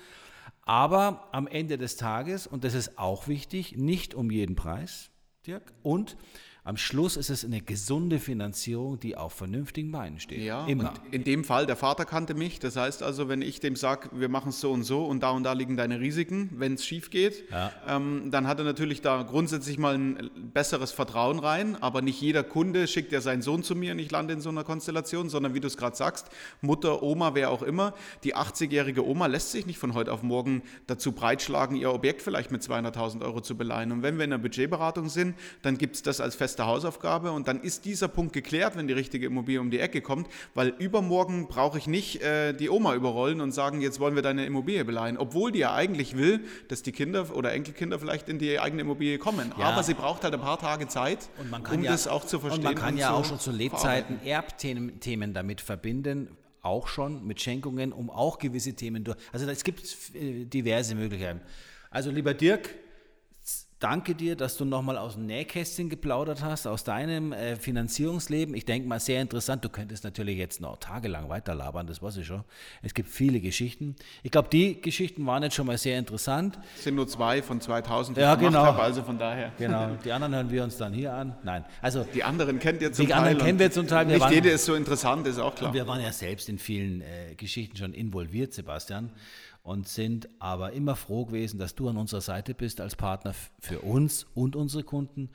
Aber 0.62 1.28
am 1.32 1.47
Ende 1.47 1.78
des 1.78 1.97
Tages, 1.97 2.47
und 2.47 2.63
das 2.63 2.73
ist 2.73 2.97
auch 2.97 3.28
wichtig, 3.28 3.76
nicht 3.78 4.15
um 4.15 4.32
jeden 4.32 4.56
Preis, 4.56 5.12
Dirk, 5.45 5.73
und 5.82 6.15
am 6.65 6.78
Schluss 6.78 7.17
ist 7.17 7.30
es 7.30 7.43
eine 7.43 7.60
gesunde 7.60 8.19
Finanzierung, 8.19 8.97
die 8.97 9.17
auf 9.17 9.34
vernünftigen 9.34 9.91
Beinen 9.91 10.21
steht. 10.21 10.39
Ja, 10.39 10.65
Immer. 10.65 10.93
in 11.12 11.26
dem 11.26 11.43
Fall, 11.43 11.65
der 11.65 11.76
Vater 11.76 12.06
kannte 12.06 12.36
mich. 12.36 12.60
Das 12.60 12.78
heißt 12.78 13.04
also, 13.04 13.28
wenn 13.28 13.41
ich 13.41 13.60
dem 13.60 13.76
sage, 13.76 14.10
wir 14.13 14.30
machen 14.30 14.49
es 14.49 14.62
so 14.62 14.71
und 14.71 14.84
so 14.84 15.06
und 15.06 15.21
da 15.21 15.32
und 15.32 15.43
da 15.43 15.52
liegen 15.52 15.76
deine 15.76 15.99
Risiken, 15.99 16.52
wenn 16.54 16.76
es 16.76 16.86
schief 16.86 17.10
geht, 17.10 17.43
ähm, 17.86 18.30
dann 18.32 18.47
hat 18.47 18.60
er 18.60 18.63
natürlich 18.63 19.02
da 19.02 19.23
grundsätzlich 19.23 19.78
mal 19.78 19.95
ein 19.95 20.32
besseres 20.54 20.93
Vertrauen 20.93 21.39
rein. 21.39 21.76
Aber 21.82 22.02
nicht 22.02 22.21
jeder 22.21 22.43
Kunde 22.43 22.88
schickt 22.88 23.12
ja 23.12 23.19
seinen 23.19 23.41
Sohn 23.41 23.62
zu 23.63 23.76
mir 23.76 23.91
und 23.91 23.99
ich 23.99 24.10
lande 24.10 24.34
in 24.34 24.39
so 24.39 24.47
einer 24.47 24.63
Konstellation, 24.63 25.28
sondern 25.28 25.54
wie 25.54 25.60
du 25.60 25.67
es 25.67 25.76
gerade 25.76 25.97
sagst, 25.97 26.30
Mutter, 26.62 27.04
Oma, 27.04 27.36
wer 27.36 27.49
auch 27.49 27.62
immer, 27.62 27.93
die 28.23 28.38
80-jährige 28.38 29.06
Oma 29.06 29.26
lässt 29.26 29.52
sich 29.52 29.65
nicht 29.65 29.80
von 29.80 29.93
heute 29.95 30.13
auf 30.13 30.23
morgen 30.23 30.63
dazu 30.88 31.12
breitschlagen, 31.12 31.76
ihr 31.76 31.91
Objekt 31.91 32.21
vielleicht 32.21 32.52
mit 32.52 32.62
200.000 32.62 33.21
Euro 33.21 33.41
zu 33.41 33.58
beleihen. 33.58 33.91
Und 33.91 34.02
wenn 34.02 34.17
wir 34.17 34.23
in 34.23 34.30
der 34.30 34.38
Budgetberatung 34.38 35.10
sind, 35.10 35.36
dann 35.62 35.78
gibt 35.78 35.97
es 35.97 36.04
das 36.04 36.21
als 36.21 36.36
feste 36.53 36.67
Hausaufgabe 36.67 37.31
und 37.31 37.47
dann 37.47 37.61
ist 37.61 37.83
dieser 37.85 38.07
Punkt 38.07 38.31
geklärt, 38.31 38.77
wenn 38.77 38.87
die 38.87 38.93
richtige 38.93 39.25
Immobilie 39.25 39.59
um 39.59 39.71
die 39.71 39.79
Ecke 39.79 40.01
kommt, 40.01 40.27
weil 40.53 40.67
übermorgen 40.67 41.47
brauche 41.47 41.79
ich 41.79 41.87
nicht 41.87 42.21
äh, 42.21 42.53
die 42.53 42.69
Oma 42.69 42.93
überrollen 42.93 43.41
und 43.41 43.51
sagen, 43.51 43.81
jetzt 43.81 43.99
wollen 43.99 44.13
wir 44.13 44.21
deine 44.21 44.45
Immobilie 44.45 44.85
beleihen, 44.85 45.17
obwohl 45.17 45.51
die 45.51 45.59
ja 45.59 45.73
eigentlich 45.73 46.15
will, 46.15 46.41
dass 46.67 46.83
die 46.83 46.91
Kinder 46.91 47.35
oder 47.35 47.53
Enkelkinder 47.53 47.97
vielleicht 47.97 48.29
in 48.29 48.37
die 48.37 48.59
eigene 48.59 48.83
Immobilie 48.83 49.17
kommen. 49.17 49.51
Ja. 49.57 49.65
Aber 49.65 49.81
sie 49.81 49.95
braucht 49.95 50.23
halt 50.23 50.35
ein 50.35 50.41
paar 50.41 50.59
Tage 50.59 50.87
Zeit, 50.87 51.27
Und 51.39 51.51
um 51.71 51.83
ja, 51.83 51.91
das 51.91 52.07
auch 52.07 52.23
zu 52.23 52.39
verstehen. 52.39 52.67
Und 52.67 52.75
man 52.75 52.75
kann 52.75 52.97
ja 52.97 53.07
zu 53.07 53.13
auch 53.15 53.25
schon 53.25 53.39
zu. 53.39 53.51
Lebzeiten 53.51 54.23
Erbthemen 54.23 54.99
Themen 54.99 55.33
damit 55.33 55.59
verbinden, 55.59 56.29
auch 56.61 56.87
schon 56.87 57.25
mit 57.25 57.41
Schenkungen, 57.41 57.91
um 57.91 58.11
auch 58.11 58.37
gewisse 58.37 58.73
Themen 58.73 59.03
durch. 59.03 59.17
Also 59.31 59.49
es 59.49 59.63
gibt 59.63 59.81
äh, 60.13 60.45
diverse 60.45 60.93
Möglichkeiten. 60.93 61.41
Also 61.89 62.11
lieber 62.11 62.33
Dirk, 62.33 62.69
danke 63.84 64.15
dir, 64.15 64.36
dass 64.36 64.56
du 64.58 64.65
nochmal 64.65 64.98
aus 64.98 65.15
dem 65.15 65.26
Nähkästchen 65.26 65.89
geplaudert 65.89 66.41
hast, 66.41 66.65
aus 66.67 66.84
deinem 66.84 67.34
äh, 67.34 67.56
Finanzierungsleben. 67.58 68.56
Ich 68.56 68.65
denke 68.65 68.88
mal, 68.88 69.00
sehr 69.00 69.22
interessant. 69.22 69.63
Du 69.65 69.69
könntest 69.69 70.04
natürlich 70.04 70.38
jetzt 70.38 70.62
noch 70.62 70.78
tagelang 70.78 71.28
weiterlabern, 71.30 71.86
das 71.86 72.02
weiß 72.02 72.17
ich 72.17 72.26
schon. 72.28 72.43
Es 72.82 72.93
gibt 72.93 73.10
viele 73.10 73.39
Geschichten. 73.41 73.96
Ich 74.24 74.32
glaube, 74.32 74.48
die 74.52 74.82
Geschichten 74.82 75.26
waren 75.26 75.43
jetzt 75.43 75.56
schon 75.56 75.67
mal 75.67 75.78
sehr 75.78 76.00
interessant. 76.00 76.58
Es 76.78 76.84
sind 76.86 76.96
nur 76.96 77.08
zwei 77.08 77.41
von 77.41 77.60
2000, 77.60 78.17
die 78.17 78.22
Ja, 78.22 78.34
ich 78.36 78.39
genau. 78.39 78.65
habe, 78.65 78.82
also 78.82 79.04
von 79.04 79.17
daher. 79.17 79.52
Genau. 79.58 79.89
Die 80.06 80.12
anderen 80.12 80.34
hören 80.36 80.50
wir 80.52 80.63
uns 80.63 80.78
dann 80.78 80.93
hier 80.93 81.13
an. 81.13 81.36
Nein, 81.43 81.65
also 81.82 82.06
Die 82.13 82.24
anderen 82.24 82.60
kennt 82.60 82.82
ihr 82.82 82.91
zum 82.93 83.06
Die 83.06 83.12
Teil. 83.12 83.19
anderen 83.19 83.38
und 83.39 83.46
kennen 83.46 83.60
wir 83.60 83.72
zum 83.72 83.88
Teil. 83.88 84.06
Nicht 84.06 84.19
waren- 84.19 84.34
jede 84.34 84.50
ist 84.50 84.65
so 84.65 84.76
interessant, 84.76 85.28
ist 85.28 85.39
auch 85.39 85.56
klar. 85.56 85.74
Wir 85.74 85.88
waren 85.88 86.02
ja 86.02 86.12
selbst 86.12 86.50
in 86.50 86.58
vielen 86.58 87.02
äh, 87.02 87.36
Geschichten 87.36 87.76
schon 87.78 87.93
involviert, 87.93 88.54
Sebastian, 88.54 89.10
und 89.63 89.88
sind 89.88 90.30
aber 90.39 90.73
immer 90.73 90.95
froh 90.95 91.26
gewesen, 91.26 91.58
dass 91.58 91.73
du 91.73 91.89
an 91.89 91.97
unserer 91.97 92.21
Seite 92.21 92.54
bist 92.54 92.82
als 92.82 92.95
Partner 92.95 93.34
für 93.60 93.80
uns 93.80 94.26
und 94.36 94.56
unsere 94.56 94.84
Kunden. 94.84 95.30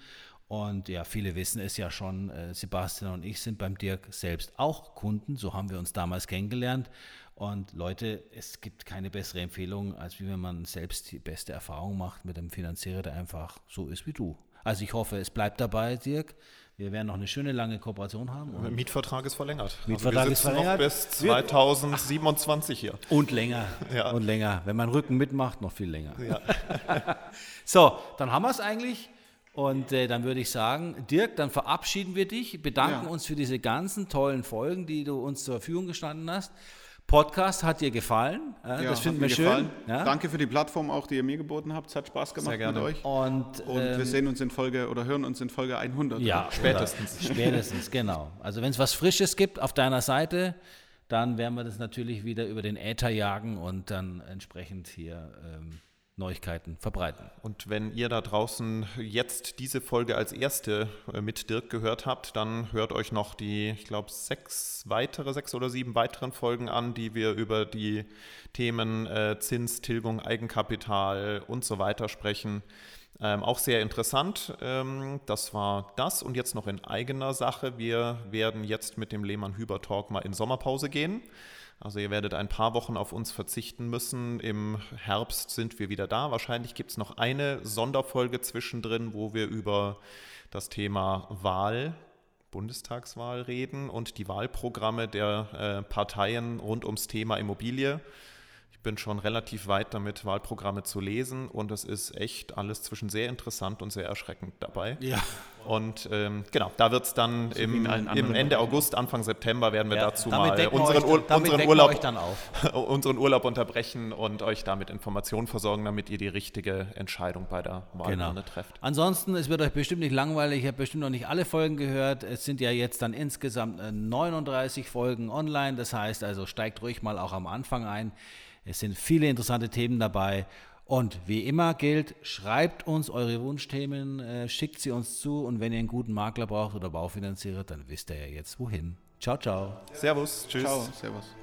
Und 0.48 0.88
ja, 0.88 1.04
viele 1.04 1.34
wissen 1.34 1.60
es 1.60 1.76
ja 1.76 1.90
schon, 1.90 2.30
äh, 2.30 2.54
Sebastian 2.54 3.12
und 3.12 3.24
ich 3.24 3.40
sind 3.40 3.58
beim 3.58 3.76
Dirk 3.76 4.06
selbst 4.10 4.58
auch 4.58 4.94
Kunden, 4.94 5.36
so 5.36 5.52
haben 5.52 5.68
wir 5.70 5.78
uns 5.78 5.92
damals 5.92 6.26
kennengelernt. 6.26 6.90
Und 7.34 7.72
Leute, 7.72 8.24
es 8.32 8.60
gibt 8.60 8.86
keine 8.86 9.10
bessere 9.10 9.40
Empfehlung, 9.40 9.94
als 9.94 10.20
wie 10.20 10.28
wenn 10.28 10.40
man 10.40 10.64
selbst 10.64 11.12
die 11.12 11.18
beste 11.18 11.52
Erfahrung 11.52 11.96
macht 11.96 12.24
mit 12.24 12.38
einem 12.38 12.50
Finanzierer, 12.50 13.02
der 13.02 13.14
einfach 13.14 13.58
so 13.68 13.88
ist 13.88 14.06
wie 14.06 14.12
du. 14.12 14.36
Also 14.64 14.84
ich 14.84 14.92
hoffe, 14.92 15.18
es 15.18 15.30
bleibt 15.30 15.60
dabei, 15.60 15.96
Dirk. 15.96 16.34
Wir 16.78 16.92
werden 16.92 17.08
noch 17.08 17.14
eine 17.14 17.26
schöne 17.26 17.50
lange 17.50 17.80
Kooperation 17.80 18.32
haben. 18.32 18.54
Und 18.54 18.62
Der 18.62 18.70
Mietvertrag 18.70 19.26
ist 19.26 19.34
verlängert. 19.34 19.76
Mietvertrag 19.88 20.28
also 20.28 20.28
wir 20.28 20.32
ist 20.32 20.38
sitzen 20.42 20.52
verlängert. 20.54 20.78
noch 20.78 20.84
bis 20.86 21.22
Wir- 21.24 21.46
2027 21.48 22.78
hier. 22.78 22.94
Und 23.10 23.32
länger. 23.32 23.66
Ja. 23.92 24.12
Und 24.12 24.22
länger. 24.22 24.62
Wenn 24.64 24.76
man 24.76 24.88
Rücken 24.88 25.16
mitmacht, 25.16 25.60
noch 25.60 25.72
viel 25.72 25.90
länger. 25.90 26.12
so, 27.64 27.98
dann 28.18 28.30
haben 28.30 28.42
wir 28.42 28.50
es 28.50 28.60
eigentlich. 28.60 29.10
Und 29.54 29.90
äh, 29.90 30.06
dann 30.06 30.22
würde 30.22 30.38
ich 30.38 30.50
sagen, 30.50 31.04
Dirk, 31.10 31.34
dann 31.34 31.50
verabschieden 31.50 32.14
wir 32.14 32.28
dich, 32.28 32.62
bedanken 32.62 33.06
Ja. 33.06 33.10
uns 33.10 33.26
für 33.26 33.34
diese 33.34 33.58
ganzen 33.58 34.08
tollen 34.08 34.44
Folgen, 34.44 34.86
die 34.86 35.02
du 35.02 35.18
uns 35.20 35.42
zur 35.42 35.54
Verfügung 35.54 35.88
gestanden 35.88 36.30
hast. 36.30 36.52
Podcast 37.08 37.64
hat 37.64 37.80
dir 37.80 37.90
gefallen. 37.90 38.54
Ja, 38.62 38.82
das 38.82 39.00
finden 39.00 39.22
wir 39.22 39.30
schön. 39.30 39.46
gefallen. 39.46 39.70
Ja? 39.86 40.04
Danke 40.04 40.28
für 40.28 40.36
die 40.36 40.46
Plattform 40.46 40.90
auch, 40.90 41.06
die 41.06 41.16
ihr 41.16 41.22
mir 41.22 41.38
geboten 41.38 41.72
habt. 41.72 41.88
Es 41.88 41.96
hat 41.96 42.06
Spaß 42.06 42.34
gemacht 42.34 42.50
Sehr 42.50 42.58
gerne. 42.58 42.80
mit 42.80 42.96
euch. 42.96 43.04
Und, 43.04 43.60
Und 43.60 43.80
ähm, 43.80 43.96
wir 43.96 44.04
sehen 44.04 44.26
uns 44.26 44.42
in 44.42 44.50
Folge 44.50 44.90
oder 44.90 45.06
hören 45.06 45.24
uns 45.24 45.40
in 45.40 45.48
Folge 45.48 45.78
100. 45.78 46.20
Ja, 46.20 46.48
Spätestens. 46.50 47.24
Spätestens, 47.24 47.90
genau. 47.90 48.30
Also 48.40 48.60
wenn 48.60 48.70
es 48.70 48.78
was 48.78 48.92
Frisches 48.92 49.36
gibt 49.36 49.58
auf 49.58 49.72
deiner 49.72 50.02
Seite, 50.02 50.54
dann 51.08 51.38
werden 51.38 51.54
wir 51.54 51.64
das 51.64 51.78
natürlich 51.78 52.24
wieder 52.26 52.46
über 52.46 52.60
den 52.60 52.76
Äther 52.76 53.08
jagen 53.08 53.56
und 53.56 53.90
dann 53.90 54.20
entsprechend 54.28 54.86
hier 54.88 55.32
ähm, 55.42 55.80
Neuigkeiten 56.18 56.76
verbreiten. 56.78 57.30
Und 57.42 57.68
wenn 57.68 57.92
ihr 57.94 58.08
da 58.08 58.20
draußen 58.20 58.86
jetzt 58.98 59.58
diese 59.60 59.80
Folge 59.80 60.16
als 60.16 60.32
erste 60.32 60.88
äh, 61.12 61.20
mit 61.20 61.48
Dirk 61.48 61.70
gehört 61.70 62.06
habt, 62.06 62.36
dann 62.36 62.72
hört 62.72 62.92
euch 62.92 63.12
noch 63.12 63.34
die, 63.34 63.70
ich 63.70 63.84
glaube, 63.84 64.10
sechs 64.10 64.84
weitere, 64.86 65.32
sechs 65.32 65.54
oder 65.54 65.70
sieben 65.70 65.94
weiteren 65.94 66.32
Folgen 66.32 66.68
an, 66.68 66.94
die 66.94 67.14
wir 67.14 67.32
über 67.32 67.64
die 67.64 68.04
Themen 68.52 69.06
äh, 69.06 69.38
Zins, 69.38 69.80
Tilgung, 69.80 70.20
Eigenkapital 70.20 71.42
und 71.46 71.64
so 71.64 71.78
weiter 71.78 72.08
sprechen. 72.08 72.62
Ähm, 73.20 73.42
auch 73.42 73.58
sehr 73.58 73.82
interessant. 73.82 74.56
Ähm, 74.60 75.20
das 75.26 75.52
war 75.54 75.92
das. 75.96 76.22
Und 76.22 76.36
jetzt 76.36 76.54
noch 76.54 76.66
in 76.66 76.84
eigener 76.84 77.34
Sache. 77.34 77.78
Wir 77.78 78.18
werden 78.30 78.64
jetzt 78.64 78.96
mit 78.96 79.10
dem 79.12 79.24
Lehmann-Hüber-Talk 79.24 80.10
mal 80.10 80.20
in 80.20 80.32
Sommerpause 80.32 80.88
gehen. 80.88 81.22
Also 81.80 82.00
ihr 82.00 82.10
werdet 82.10 82.34
ein 82.34 82.48
paar 82.48 82.74
Wochen 82.74 82.96
auf 82.96 83.12
uns 83.12 83.30
verzichten 83.30 83.88
müssen. 83.88 84.40
Im 84.40 84.78
Herbst 84.96 85.50
sind 85.50 85.78
wir 85.78 85.88
wieder 85.88 86.08
da. 86.08 86.32
Wahrscheinlich 86.32 86.74
gibt 86.74 86.90
es 86.90 86.96
noch 86.96 87.16
eine 87.18 87.64
Sonderfolge 87.64 88.40
zwischendrin, 88.40 89.14
wo 89.14 89.32
wir 89.32 89.46
über 89.46 89.98
das 90.50 90.68
Thema 90.70 91.28
Wahl, 91.30 91.94
Bundestagswahl 92.50 93.42
reden 93.42 93.90
und 93.90 94.18
die 94.18 94.26
Wahlprogramme 94.26 95.06
der 95.06 95.48
äh, 95.52 95.82
Parteien 95.88 96.58
rund 96.58 96.84
ums 96.84 97.06
Thema 97.06 97.36
Immobilie. 97.36 98.00
Ich 98.78 98.84
bin 98.84 98.96
schon 98.96 99.18
relativ 99.18 99.66
weit 99.66 99.92
damit, 99.92 100.24
Wahlprogramme 100.24 100.84
zu 100.84 101.00
lesen 101.00 101.48
und 101.48 101.72
es 101.72 101.82
ist 101.82 102.16
echt 102.16 102.56
alles 102.56 102.80
zwischen 102.82 103.08
sehr 103.08 103.28
interessant 103.28 103.82
und 103.82 103.92
sehr 103.92 104.06
erschreckend 104.06 104.54
dabei. 104.60 104.96
Ja. 105.00 105.18
Und 105.66 106.08
ähm, 106.12 106.44
genau, 106.52 106.70
da 106.76 106.92
wird 106.92 107.04
es 107.04 107.12
dann 107.12 107.50
in 107.52 107.84
im, 107.84 108.08
im 108.14 108.34
Ende 108.34 108.60
August, 108.60 108.94
Anfang 108.94 109.24
September 109.24 109.72
werden 109.72 109.90
wir 109.90 109.96
Ja, 109.98 110.04
dazu 110.04 110.28
mal 110.28 110.50
unseren, 110.68 111.04
euch, 111.04 111.28
unseren, 111.28 111.68
Urlaub, 111.68 111.90
euch 111.90 111.98
dann 111.98 112.16
auf. 112.16 112.38
unseren 112.72 113.18
Urlaub 113.18 113.44
unterbrechen 113.44 114.12
und 114.12 114.42
euch 114.42 114.62
damit 114.62 114.90
Informationen 114.90 115.48
versorgen, 115.48 115.84
damit 115.84 116.08
ihr 116.08 116.16
die 116.16 116.28
richtige 116.28 116.86
Entscheidung 116.94 117.48
bei 117.50 117.60
der 117.62 117.82
Wahlurne 117.94 118.16
Genau. 118.16 118.42
trefft. 118.42 118.76
Ansonsten, 118.80 119.34
es 119.34 119.48
wird 119.48 119.60
euch 119.60 119.72
bestimmt 119.72 120.00
nicht 120.00 120.12
langweilig. 120.12 120.60
Ich 120.60 120.66
habe 120.68 120.78
bestimmt 120.78 121.02
noch 121.02 121.10
nicht 121.10 121.26
alle 121.26 121.44
Folgen 121.44 121.76
gehört. 121.76 122.22
Es 122.22 122.44
sind 122.44 122.60
ja 122.60 122.70
jetzt 122.70 123.02
dann 123.02 123.12
insgesamt 123.12 123.80
äh, 123.80 123.90
39 123.90 124.88
Folgen 124.88 125.30
online. 125.30 125.76
Das 125.76 125.92
heißt 125.92 126.22
also, 126.22 126.46
steigt 126.46 126.80
ruhig 126.80 127.02
mal 127.02 127.18
auch 127.18 127.32
am 127.32 127.48
Anfang 127.48 127.84
ein. 127.84 128.12
Es 128.68 128.80
sind 128.80 128.96
viele 128.96 129.28
interessante 129.28 129.70
Themen 129.70 129.98
dabei. 129.98 130.46
Und 130.84 131.18
wie 131.26 131.40
immer 131.46 131.74
gilt, 131.74 132.14
schreibt 132.22 132.86
uns 132.86 133.08
eure 133.10 133.40
Wunschthemen, 133.42 134.20
äh, 134.20 134.48
schickt 134.48 134.80
sie 134.80 134.90
uns 134.90 135.20
zu. 135.20 135.44
Und 135.44 135.60
wenn 135.60 135.72
ihr 135.72 135.78
einen 135.78 135.88
guten 135.88 136.12
Makler 136.12 136.46
braucht 136.46 136.74
oder 136.74 136.90
Baufinanzierer, 136.90 137.64
dann 137.64 137.84
wisst 137.88 138.10
ihr 138.10 138.16
ja 138.16 138.26
jetzt 138.26 138.60
wohin. 138.60 138.96
Ciao, 139.20 139.36
ciao. 139.36 139.80
Servus, 139.92 140.46
tschüss. 140.48 140.64
Ciao, 140.64 140.88
servus. 140.92 141.34